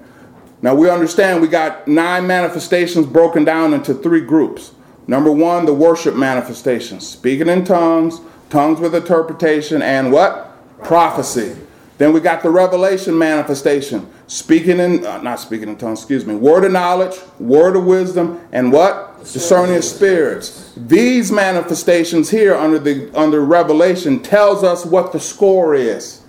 Now 0.61 0.75
we 0.75 0.87
understand 0.87 1.41
we 1.41 1.47
got 1.47 1.87
nine 1.87 2.27
manifestations 2.27 3.07
broken 3.07 3.43
down 3.43 3.73
into 3.73 3.95
three 3.95 4.21
groups. 4.21 4.71
Number 5.07 5.31
one, 5.31 5.65
the 5.65 5.73
worship 5.73 6.15
manifestations, 6.15 7.07
speaking 7.07 7.49
in 7.49 7.65
tongues, 7.65 8.21
tongues 8.51 8.79
with 8.79 8.93
interpretation, 8.93 9.81
and 9.81 10.11
what? 10.11 10.55
Prophecy. 10.83 11.55
Then 11.97 12.13
we 12.13 12.19
got 12.19 12.43
the 12.43 12.51
revelation 12.51 13.17
manifestation, 13.17 14.07
speaking 14.27 14.79
in, 14.79 15.03
uh, 15.03 15.23
not 15.23 15.39
speaking 15.39 15.67
in 15.67 15.75
tongues, 15.75 16.01
excuse 16.01 16.23
me, 16.23 16.35
word 16.35 16.65
of 16.65 16.71
knowledge, 16.71 17.17
word 17.39 17.75
of 17.75 17.85
wisdom, 17.85 18.39
and 18.51 18.71
what? 18.71 19.23
Discerning 19.23 19.81
spirits. 19.81 20.71
These 20.77 21.31
manifestations 21.31 22.29
here 22.29 22.53
under 22.53 22.77
the 22.77 23.09
under 23.17 23.41
revelation 23.41 24.21
tells 24.21 24.63
us 24.63 24.85
what 24.85 25.13
the 25.13 25.19
score 25.19 25.73
is 25.73 26.21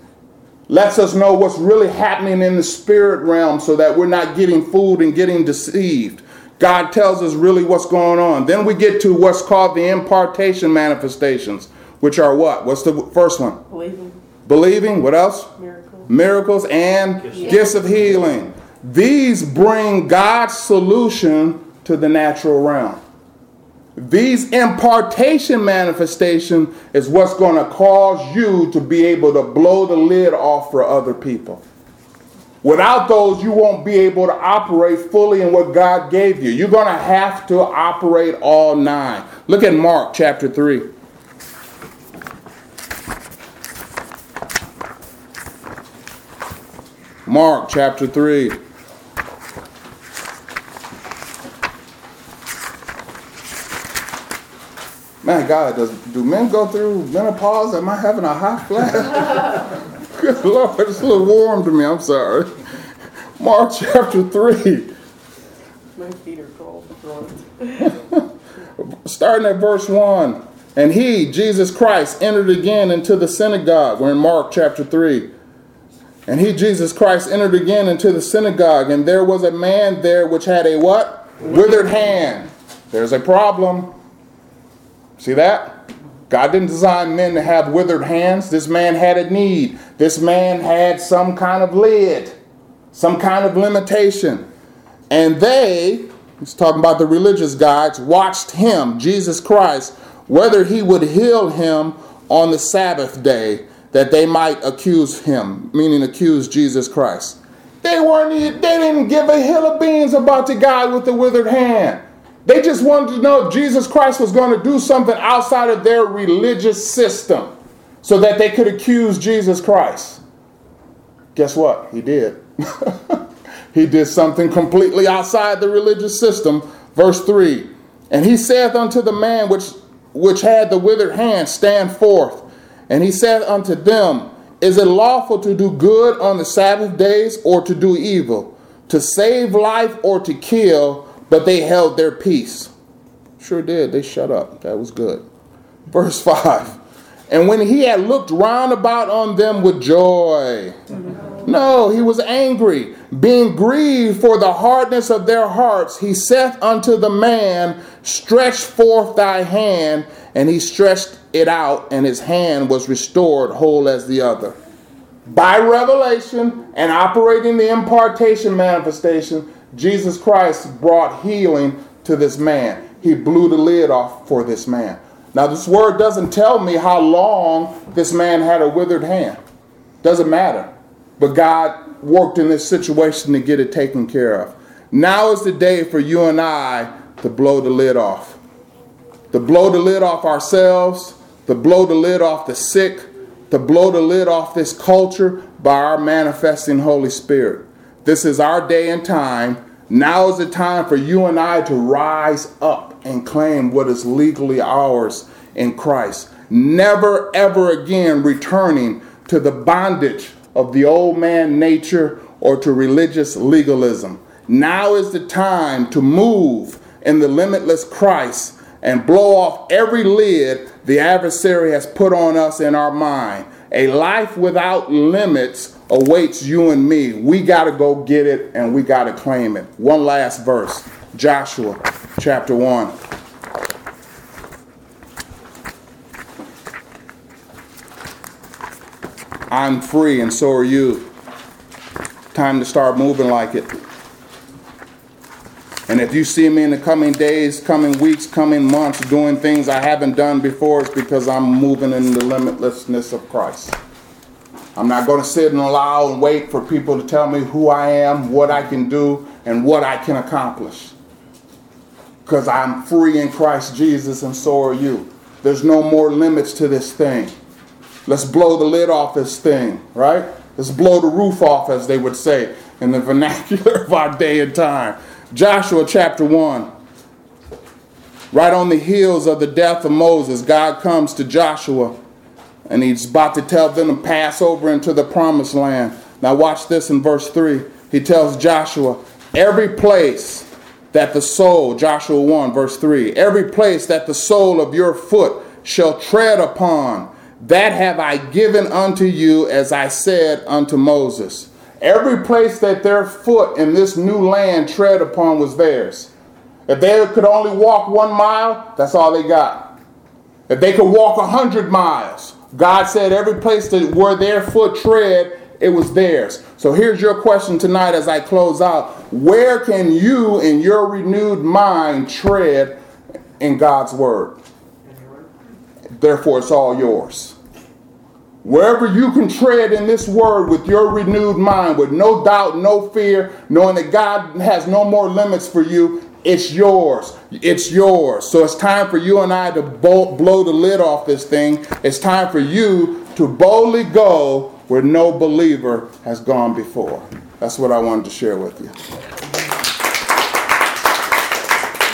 lets 0.68 0.98
us 0.98 1.14
know 1.14 1.33
what's 1.33 1.59
really 1.59 1.88
happening 1.88 2.42
in 2.42 2.57
the 2.57 2.62
spirit 2.62 3.24
realm 3.24 3.61
so 3.61 3.76
that 3.76 3.96
we're 3.96 4.07
not 4.07 4.37
getting 4.37 4.64
fooled 4.64 5.00
and 5.00 5.14
getting 5.14 5.44
deceived. 5.44 6.22
God 6.59 6.90
tells 6.90 7.22
us 7.22 7.35
really 7.35 7.64
what's 7.64 7.87
going 7.87 8.18
on. 8.18 8.46
Then 8.46 8.64
we 8.64 8.74
get 8.74 9.00
to 9.02 9.14
what's 9.14 9.42
called 9.42 9.76
the 9.76 9.88
impartation 9.88 10.72
manifestations, 10.72 11.68
which 12.00 12.18
are 12.18 12.35
what? 12.35 12.64
What's 12.64 12.83
the 12.83 13.02
first 13.12 13.40
one? 13.40 13.62
Believing. 13.70 14.12
Believing. 14.48 15.02
What 15.02 15.14
else? 15.14 15.46
Miracles. 15.59 16.11
Miracles 16.11 16.66
and 16.70 17.22
gifts, 17.22 17.38
gifts 17.38 17.74
of 17.74 17.87
healing. 17.87 18.55
These 18.83 19.42
bring 19.44 20.09
God's 20.09 20.57
solution 20.57 21.72
to 21.85 21.96
the 21.96 22.09
natural 22.09 22.62
realm. 22.62 23.00
These 23.96 24.50
impartation 24.52 25.64
manifestation 25.64 26.74
is 26.92 27.09
what's 27.09 27.32
going 27.35 27.56
to 27.56 27.70
cause 27.70 28.37
you 28.37 28.70
to 28.72 28.80
be 28.80 29.06
able 29.06 29.32
to 29.32 29.42
blow 29.42 29.87
the 29.87 29.96
lid 29.96 30.35
off 30.35 30.70
for 30.70 30.85
other 30.85 31.14
people. 31.14 31.62
Without 32.62 33.09
those, 33.09 33.42
you 33.42 33.52
won't 33.52 33.87
be 33.87 33.94
able 33.94 34.26
to 34.26 34.35
operate 34.35 35.11
fully 35.11 35.40
in 35.40 35.50
what 35.50 35.72
God 35.72 36.11
gave 36.11 36.42
you. 36.42 36.50
You're 36.50 36.68
going 36.68 36.87
to 36.87 37.02
have 37.02 37.46
to 37.46 37.61
operate 37.61 38.35
all 38.42 38.76
nine. 38.76 39.24
Look 39.46 39.62
at 39.62 39.72
Mark 39.72 40.12
chapter 40.12 40.48
3. 40.48 40.82
Mark 47.24 47.70
chapter 47.70 48.06
3. 48.06 48.65
Man, 55.26 55.48
God, 55.48 55.74
does 55.74 55.90
do 56.12 56.22
men 56.22 56.48
go 56.50 56.68
through 56.68 57.04
menopause? 57.08 57.74
Am 57.74 57.88
I 57.88 57.96
having 57.96 58.24
a 58.24 58.32
hot 58.32 58.68
flash? 58.68 58.92
Good 60.20 60.44
Lord, 60.44 60.78
it's 60.88 61.00
a 61.00 61.06
little 61.06 61.26
warm 61.26 61.64
to 61.64 61.72
me. 61.72 61.84
I'm 61.84 61.98
sorry. 62.00 62.48
Mark 63.40 63.72
chapter 63.76 64.22
3. 64.22 64.94
My 65.98 66.10
feet 66.12 66.38
are 66.38 66.46
cold. 66.56 66.86
Starting 69.04 69.46
at 69.46 69.56
verse 69.56 69.88
1. 69.88 70.46
And 70.76 70.92
he, 70.92 71.32
Jesus 71.32 71.76
Christ, 71.76 72.22
entered 72.22 72.48
again 72.48 72.92
into 72.92 73.16
the 73.16 73.26
synagogue. 73.26 74.00
We're 74.00 74.12
in 74.12 74.18
Mark 74.18 74.52
chapter 74.52 74.84
3. 74.84 75.32
And 76.28 76.38
he, 76.38 76.52
Jesus 76.52 76.92
Christ, 76.92 77.32
entered 77.32 77.54
again 77.54 77.88
into 77.88 78.12
the 78.12 78.22
synagogue, 78.22 78.92
and 78.92 79.08
there 79.08 79.24
was 79.24 79.42
a 79.42 79.50
man 79.50 80.02
there 80.02 80.28
which 80.28 80.44
had 80.44 80.66
a 80.66 80.78
what? 80.78 81.28
Withered 81.40 81.88
hand. 81.88 82.48
There's 82.92 83.12
a 83.12 83.18
problem. 83.18 83.95
See 85.18 85.35
that? 85.35 85.92
God 86.29 86.52
didn't 86.52 86.68
design 86.68 87.14
men 87.14 87.35
to 87.35 87.42
have 87.42 87.72
withered 87.72 88.02
hands. 88.02 88.50
This 88.50 88.66
man 88.66 88.94
had 88.94 89.16
a 89.16 89.31
need. 89.31 89.79
This 89.96 90.20
man 90.20 90.61
had 90.61 91.00
some 91.00 91.37
kind 91.37 91.62
of 91.62 91.74
lid, 91.74 92.33
some 92.92 93.18
kind 93.20 93.44
of 93.44 93.57
limitation. 93.57 94.50
And 95.11 95.37
they, 95.37 96.07
he's 96.40 96.55
talking 96.55 96.81
about 96.81 96.98
the 96.98 97.07
religious 97.07 97.55
guides, 97.55 98.00
watched 98.00 98.50
him, 98.50 98.98
Jesus 98.98 99.40
Christ, 99.40 99.94
whether 100.26 100.64
he 100.64 100.83
would 100.83 101.02
heal 101.02 101.48
him 101.48 101.94
on 102.29 102.50
the 102.50 102.59
Sabbath 102.59 103.22
day 103.22 103.66
that 103.92 104.11
they 104.11 104.26
might 104.26 104.62
accuse 104.64 105.20
him, 105.20 105.70
meaning 105.72 106.02
accuse 106.02 106.48
Jesus 106.48 106.88
Christ. 106.88 107.38
They 107.83 108.00
weren't 108.00 108.61
they 108.61 108.79
didn't 108.79 109.07
give 109.07 109.29
a 109.29 109.40
hill 109.40 109.64
of 109.64 109.81
beans 109.81 110.12
about 110.12 110.48
the 110.48 110.57
guy 110.57 110.87
with 110.87 111.05
the 111.05 111.12
withered 111.12 111.46
hand. 111.46 112.06
They 112.46 112.62
just 112.62 112.85
wanted 112.85 113.16
to 113.16 113.22
know 113.22 113.48
if 113.48 113.52
Jesus 113.52 113.88
Christ 113.88 114.20
was 114.20 114.30
going 114.30 114.56
to 114.56 114.64
do 114.64 114.78
something 114.78 115.16
outside 115.18 115.68
of 115.68 115.82
their 115.82 116.04
religious 116.04 116.88
system 116.88 117.56
so 118.02 118.20
that 118.20 118.38
they 118.38 118.50
could 118.50 118.68
accuse 118.68 119.18
Jesus 119.18 119.61
Christ. 119.61 120.20
Guess 121.35 121.56
what? 121.56 121.88
He 121.92 122.00
did. 122.00 122.40
he 123.74 123.85
did 123.85 124.06
something 124.06 124.50
completely 124.50 125.09
outside 125.09 125.61
the 125.61 125.68
religious 125.68 126.18
system. 126.18 126.62
Verse 126.94 127.24
3 127.24 127.68
And 128.12 128.24
he 128.24 128.37
saith 128.37 128.76
unto 128.76 129.02
the 129.02 129.12
man 129.12 129.48
which, 129.48 129.64
which 130.14 130.40
had 130.40 130.70
the 130.70 130.78
withered 130.78 131.16
hand, 131.16 131.48
Stand 131.48 131.90
forth. 131.90 132.42
And 132.88 133.02
he 133.02 133.11
said 133.11 133.42
unto 133.42 133.74
them, 133.74 134.30
Is 134.61 134.78
it 134.78 134.87
lawful 134.87 135.40
to 135.40 135.52
do 135.52 135.72
good 135.72 136.20
on 136.20 136.38
the 136.38 136.44
Sabbath 136.44 136.96
days 136.96 137.38
or 137.44 137.61
to 137.62 137.74
do 137.74 137.96
evil, 137.96 138.56
to 138.88 139.00
save 139.00 139.50
life 139.50 139.98
or 140.04 140.20
to 140.20 140.32
kill? 140.32 141.06
But 141.28 141.44
they 141.44 141.60
held 141.60 141.96
their 141.96 142.12
peace. 142.12 142.70
Sure 143.40 143.62
did. 143.62 143.92
They 143.92 144.02
shut 144.02 144.30
up. 144.30 144.62
That 144.62 144.78
was 144.78 144.90
good. 144.90 145.24
Verse 145.86 146.20
5 146.24 146.78
And 147.30 147.48
when 147.48 147.60
he 147.60 147.82
had 147.82 148.00
looked 148.00 148.30
round 148.30 148.72
about 148.72 149.08
on 149.08 149.36
them 149.36 149.62
with 149.62 149.80
joy, 149.82 150.72
no, 151.46 151.90
he 151.90 152.02
was 152.02 152.18
angry, 152.20 152.94
being 153.20 153.54
grieved 153.54 154.20
for 154.20 154.36
the 154.38 154.52
hardness 154.52 155.10
of 155.10 155.26
their 155.26 155.46
hearts, 155.48 156.00
he 156.00 156.12
saith 156.12 156.60
unto 156.60 156.96
the 156.96 157.10
man, 157.10 157.80
Stretch 158.02 158.56
forth 158.56 159.16
thy 159.16 159.42
hand. 159.42 160.06
And 160.34 160.48
he 160.48 160.60
stretched 160.60 161.18
it 161.32 161.48
out, 161.48 161.88
and 161.92 162.04
his 162.04 162.20
hand 162.20 162.68
was 162.68 162.88
restored 162.88 163.52
whole 163.52 163.88
as 163.88 164.06
the 164.06 164.20
other. 164.20 164.54
By 165.28 165.58
revelation 165.58 166.72
and 166.74 166.92
operating 166.92 167.56
the 167.56 167.70
impartation 167.70 168.56
manifestation, 168.56 169.50
Jesus 169.74 170.18
Christ 170.18 170.81
brought 170.81 171.22
healing 171.22 171.85
to 172.05 172.16
this 172.16 172.38
man. 172.38 172.88
He 173.02 173.14
blew 173.14 173.48
the 173.48 173.59
lid 173.59 173.90
off 173.90 174.26
for 174.29 174.44
this 174.44 174.66
man. 174.66 174.98
Now, 175.35 175.46
this 175.46 175.68
word 175.68 175.98
doesn't 175.98 176.31
tell 176.33 176.59
me 176.59 176.76
how 176.76 176.98
long 176.98 177.92
this 177.94 178.12
man 178.12 178.40
had 178.40 178.62
a 178.62 178.68
withered 178.68 179.02
hand. 179.02 179.38
Doesn't 180.02 180.31
matter. 180.31 180.72
But 181.18 181.35
God 181.35 182.02
worked 182.02 182.38
in 182.38 182.48
this 182.48 182.66
situation 182.66 183.33
to 183.33 183.40
get 183.40 183.61
it 183.61 183.72
taken 183.72 184.07
care 184.07 184.40
of. 184.40 184.55
Now 184.90 185.33
is 185.33 185.42
the 185.42 185.52
day 185.52 185.85
for 185.85 185.98
you 185.98 186.24
and 186.24 186.40
I 186.40 187.00
to 187.18 187.29
blow 187.29 187.61
the 187.61 187.70
lid 187.70 187.96
off. 187.96 188.38
To 189.33 189.40
blow 189.40 189.70
the 189.70 189.79
lid 189.79 190.02
off 190.02 190.24
ourselves, 190.24 191.14
to 191.46 191.55
blow 191.55 191.85
the 191.85 191.94
lid 191.94 192.22
off 192.22 192.46
the 192.46 192.55
sick, 192.55 193.00
to 193.50 193.59
blow 193.59 193.90
the 193.90 194.00
lid 194.00 194.29
off 194.29 194.55
this 194.55 194.72
culture 194.72 195.42
by 195.61 195.74
our 195.74 195.98
manifesting 195.98 196.79
Holy 196.79 197.11
Spirit. 197.11 197.65
This 198.07 198.25
is 198.25 198.38
our 198.38 198.66
day 198.69 198.88
and 198.90 199.05
time. 199.05 199.57
Now 199.90 200.29
is 200.29 200.38
the 200.38 200.49
time 200.49 200.87
for 200.87 200.95
you 200.95 201.27
and 201.27 201.40
I 201.40 201.62
to 201.62 201.75
rise 201.75 202.55
up 202.62 203.05
and 203.05 203.27
claim 203.27 203.73
what 203.73 203.88
is 203.88 204.07
legally 204.07 204.61
ours 204.61 205.29
in 205.57 205.77
Christ. 205.77 206.31
Never, 206.49 207.35
ever 207.35 207.83
again 207.83 208.23
returning 208.23 209.03
to 209.27 209.40
the 209.40 209.51
bondage 209.51 210.31
of 210.55 210.73
the 210.73 210.85
old 210.85 211.19
man 211.19 211.59
nature 211.59 212.21
or 212.38 212.57
to 212.59 212.73
religious 212.73 213.35
legalism. 213.35 214.25
Now 214.47 214.95
is 214.95 215.11
the 215.11 215.27
time 215.27 215.90
to 215.90 216.01
move 216.01 216.79
in 217.03 217.19
the 217.19 217.27
limitless 217.27 217.83
Christ 217.83 218.56
and 218.87 219.05
blow 219.05 219.35
off 219.35 219.66
every 219.70 220.05
lid 220.05 220.70
the 220.85 221.01
adversary 221.01 221.72
has 221.72 221.87
put 221.87 222.12
on 222.12 222.37
us 222.37 222.61
in 222.61 222.77
our 222.77 222.92
mind. 222.92 223.44
A 223.72 223.88
life 223.88 224.37
without 224.37 224.92
limits 224.92 225.77
awaits 225.90 226.44
you 226.44 226.70
and 226.70 226.88
me. 226.88 227.12
We 227.12 227.42
got 227.42 227.64
to 227.64 227.72
go 227.72 228.05
get 228.05 228.27
it 228.27 228.53
and 228.55 228.72
we 228.72 228.83
got 228.83 229.05
to 229.05 229.12
claim 229.12 229.57
it. 229.57 229.64
One 229.77 230.05
last 230.05 230.44
verse 230.44 230.88
Joshua 231.16 231.81
chapter 232.20 232.55
1. 232.55 232.92
I'm 239.51 239.81
free 239.81 240.20
and 240.20 240.33
so 240.33 240.53
are 240.53 240.64
you. 240.64 241.11
Time 242.35 242.61
to 242.61 242.64
start 242.64 242.99
moving 242.99 243.29
like 243.29 243.57
it. 243.57 243.64
And 245.88 246.01
if 246.01 246.12
you 246.12 246.25
see 246.25 246.49
me 246.49 246.64
in 246.64 246.70
the 246.70 246.79
coming 246.79 247.12
days, 247.12 247.61
coming 247.61 247.96
weeks, 248.01 248.27
coming 248.27 248.64
months 248.64 249.01
doing 249.09 249.37
things 249.37 249.68
I 249.68 249.81
haven't 249.81 250.16
done 250.16 250.40
before, 250.40 250.81
it's 250.81 250.90
because 250.90 251.29
I'm 251.29 251.44
moving 251.44 251.92
in 251.92 252.12
the 252.12 252.20
limitlessness 252.20 253.12
of 253.12 253.29
Christ. 253.29 253.72
I'm 254.77 254.88
not 254.88 255.07
going 255.07 255.22
to 255.22 255.27
sit 255.27 255.53
and 255.53 255.61
allow 255.61 256.12
and 256.12 256.20
wait 256.20 256.51
for 256.51 256.61
people 256.61 257.01
to 257.01 257.07
tell 257.07 257.31
me 257.31 257.40
who 257.40 257.68
I 257.68 257.90
am, 257.90 258.33
what 258.33 258.51
I 258.51 258.66
can 258.66 258.88
do, 258.88 259.27
and 259.44 259.64
what 259.64 259.85
I 259.85 259.96
can 259.96 260.16
accomplish. 260.16 260.90
Because 262.25 262.49
I'm 262.49 262.83
free 262.83 263.20
in 263.20 263.31
Christ 263.31 263.77
Jesus, 263.77 264.25
and 264.25 264.35
so 264.35 264.61
are 264.64 264.75
you. 264.75 265.09
There's 265.44 265.62
no 265.62 265.88
more 265.88 266.12
limits 266.12 266.53
to 266.55 266.66
this 266.66 266.92
thing. 266.92 267.31
Let's 268.09 268.25
blow 268.25 268.57
the 268.57 268.64
lid 268.64 268.90
off 268.90 269.14
this 269.14 269.38
thing, 269.38 269.81
right? 269.94 270.25
Let's 270.57 270.70
blow 270.70 271.01
the 271.01 271.07
roof 271.07 271.42
off, 271.42 271.70
as 271.70 271.87
they 271.87 271.99
would 271.99 272.16
say 272.16 272.57
in 272.81 272.90
the 272.90 273.01
vernacular 273.01 273.85
of 273.85 273.92
our 273.92 274.16
day 274.18 274.40
and 274.40 274.55
time. 274.55 275.01
Joshua 275.34 275.84
chapter 275.86 276.24
1. 276.24 276.72
Right 278.32 278.54
on 278.54 278.68
the 278.68 278.78
heels 278.78 279.26
of 279.26 279.40
the 279.40 279.46
death 279.46 279.84
of 279.84 279.92
Moses, 279.92 280.42
God 280.42 280.80
comes 280.82 281.14
to 281.14 281.24
Joshua 281.24 281.96
and 282.70 282.82
he's 282.82 283.08
about 283.08 283.34
to 283.34 283.42
tell 283.42 283.68
them 283.68 283.88
to 283.88 284.02
pass 284.02 284.42
over 284.42 284.70
into 284.70 284.92
the 284.92 285.04
promised 285.04 285.54
land. 285.54 285.96
Now, 286.22 286.34
watch 286.34 286.68
this 286.68 286.90
in 286.90 287.02
verse 287.02 287.28
3. 287.30 287.62
He 287.90 288.00
tells 288.00 288.36
Joshua, 288.36 289.02
Every 289.34 289.68
place 289.68 290.42
that 290.92 291.12
the 291.12 291.22
sole, 291.22 291.74
Joshua 291.76 292.20
1, 292.20 292.52
verse 292.52 292.76
3, 292.78 293.12
every 293.12 293.50
place 293.50 293.86
that 293.86 294.06
the 294.06 294.14
sole 294.14 294.60
of 294.60 294.74
your 294.74 294.94
foot 294.94 295.44
shall 295.62 296.00
tread 296.00 296.40
upon, 296.40 297.14
that 297.42 297.72
have 297.72 298.00
I 298.00 298.16
given 298.16 298.66
unto 298.68 299.04
you, 299.04 299.48
as 299.48 299.72
I 299.72 299.88
said 299.88 300.42
unto 300.46 300.76
Moses. 300.76 301.50
Every 301.80 302.24
place 302.24 302.58
that 302.60 302.82
their 302.82 303.04
foot 303.04 303.58
in 303.58 303.74
this 303.74 303.96
new 303.96 304.28
land 304.28 304.68
tread 304.68 305.02
upon 305.02 305.38
was 305.38 305.56
theirs. 305.56 306.12
If 306.68 306.80
they 306.80 307.06
could 307.12 307.24
only 307.24 307.56
walk 307.56 307.88
one 307.88 308.12
mile, 308.12 308.74
that's 308.76 308.94
all 308.94 309.12
they 309.12 309.26
got. 309.28 309.80
If 310.48 310.60
they 310.60 310.72
could 310.72 310.90
walk 310.90 311.18
a 311.18 311.26
hundred 311.26 311.70
miles, 311.70 312.34
God 312.56 312.84
said 312.84 313.12
every 313.12 313.40
place 313.40 313.68
that 313.68 313.94
where 313.94 314.16
their 314.16 314.42
foot 314.42 314.76
tread, 314.80 315.40
it 315.60 315.68
was 315.68 315.92
theirs. 315.92 316.44
So 316.56 316.72
here's 316.72 317.00
your 317.00 317.20
question 317.20 317.58
tonight 317.58 317.94
as 317.94 318.08
I 318.08 318.20
close 318.20 318.60
out. 318.60 319.12
Where 319.12 319.64
can 319.64 319.92
you 319.92 320.40
in 320.40 320.60
your 320.60 320.88
renewed 320.88 321.44
mind 321.44 322.08
tread 322.08 322.80
in 323.40 323.58
God's 323.58 323.92
word? 323.92 324.40
Therefore, 326.00 326.38
it's 326.38 326.50
all 326.50 326.78
yours. 326.78 327.36
Wherever 328.46 328.87
you 328.87 329.11
can 329.11 329.28
tread 329.28 329.72
in 329.72 329.88
this 329.88 330.06
word 330.06 330.48
with 330.48 330.68
your 330.68 330.92
renewed 330.92 331.37
mind, 331.37 331.76
with 331.76 331.90
no 331.90 332.24
doubt, 332.24 332.56
no 332.56 332.88
fear, 332.90 333.32
knowing 333.48 333.74
that 333.74 333.90
God 333.90 334.40
has 334.40 334.68
no 334.68 334.85
more 334.85 335.08
limits 335.08 335.48
for 335.48 335.62
you, 335.62 336.08
it's 336.23 336.52
yours. 336.52 337.16
It's 337.33 337.73
yours. 337.73 338.31
So 338.31 338.44
it's 338.44 338.54
time 338.54 338.88
for 338.88 338.98
you 338.98 339.21
and 339.23 339.33
I 339.33 339.50
to 339.50 339.62
blow 339.62 340.44
the 340.44 340.52
lid 340.52 340.81
off 340.81 341.06
this 341.06 341.25
thing. 341.25 341.66
It's 341.83 341.98
time 341.98 342.31
for 342.31 342.38
you 342.38 343.04
to 343.16 343.27
boldly 343.27 343.83
go 343.83 344.50
where 344.68 344.81
no 344.81 345.10
believer 345.10 345.88
has 346.04 346.21
gone 346.21 346.54
before. 346.54 347.04
That's 347.40 347.58
what 347.58 347.73
I 347.73 347.79
wanted 347.79 348.04
to 348.04 348.12
share 348.12 348.37
with 348.37 348.60
you. 348.60 349.25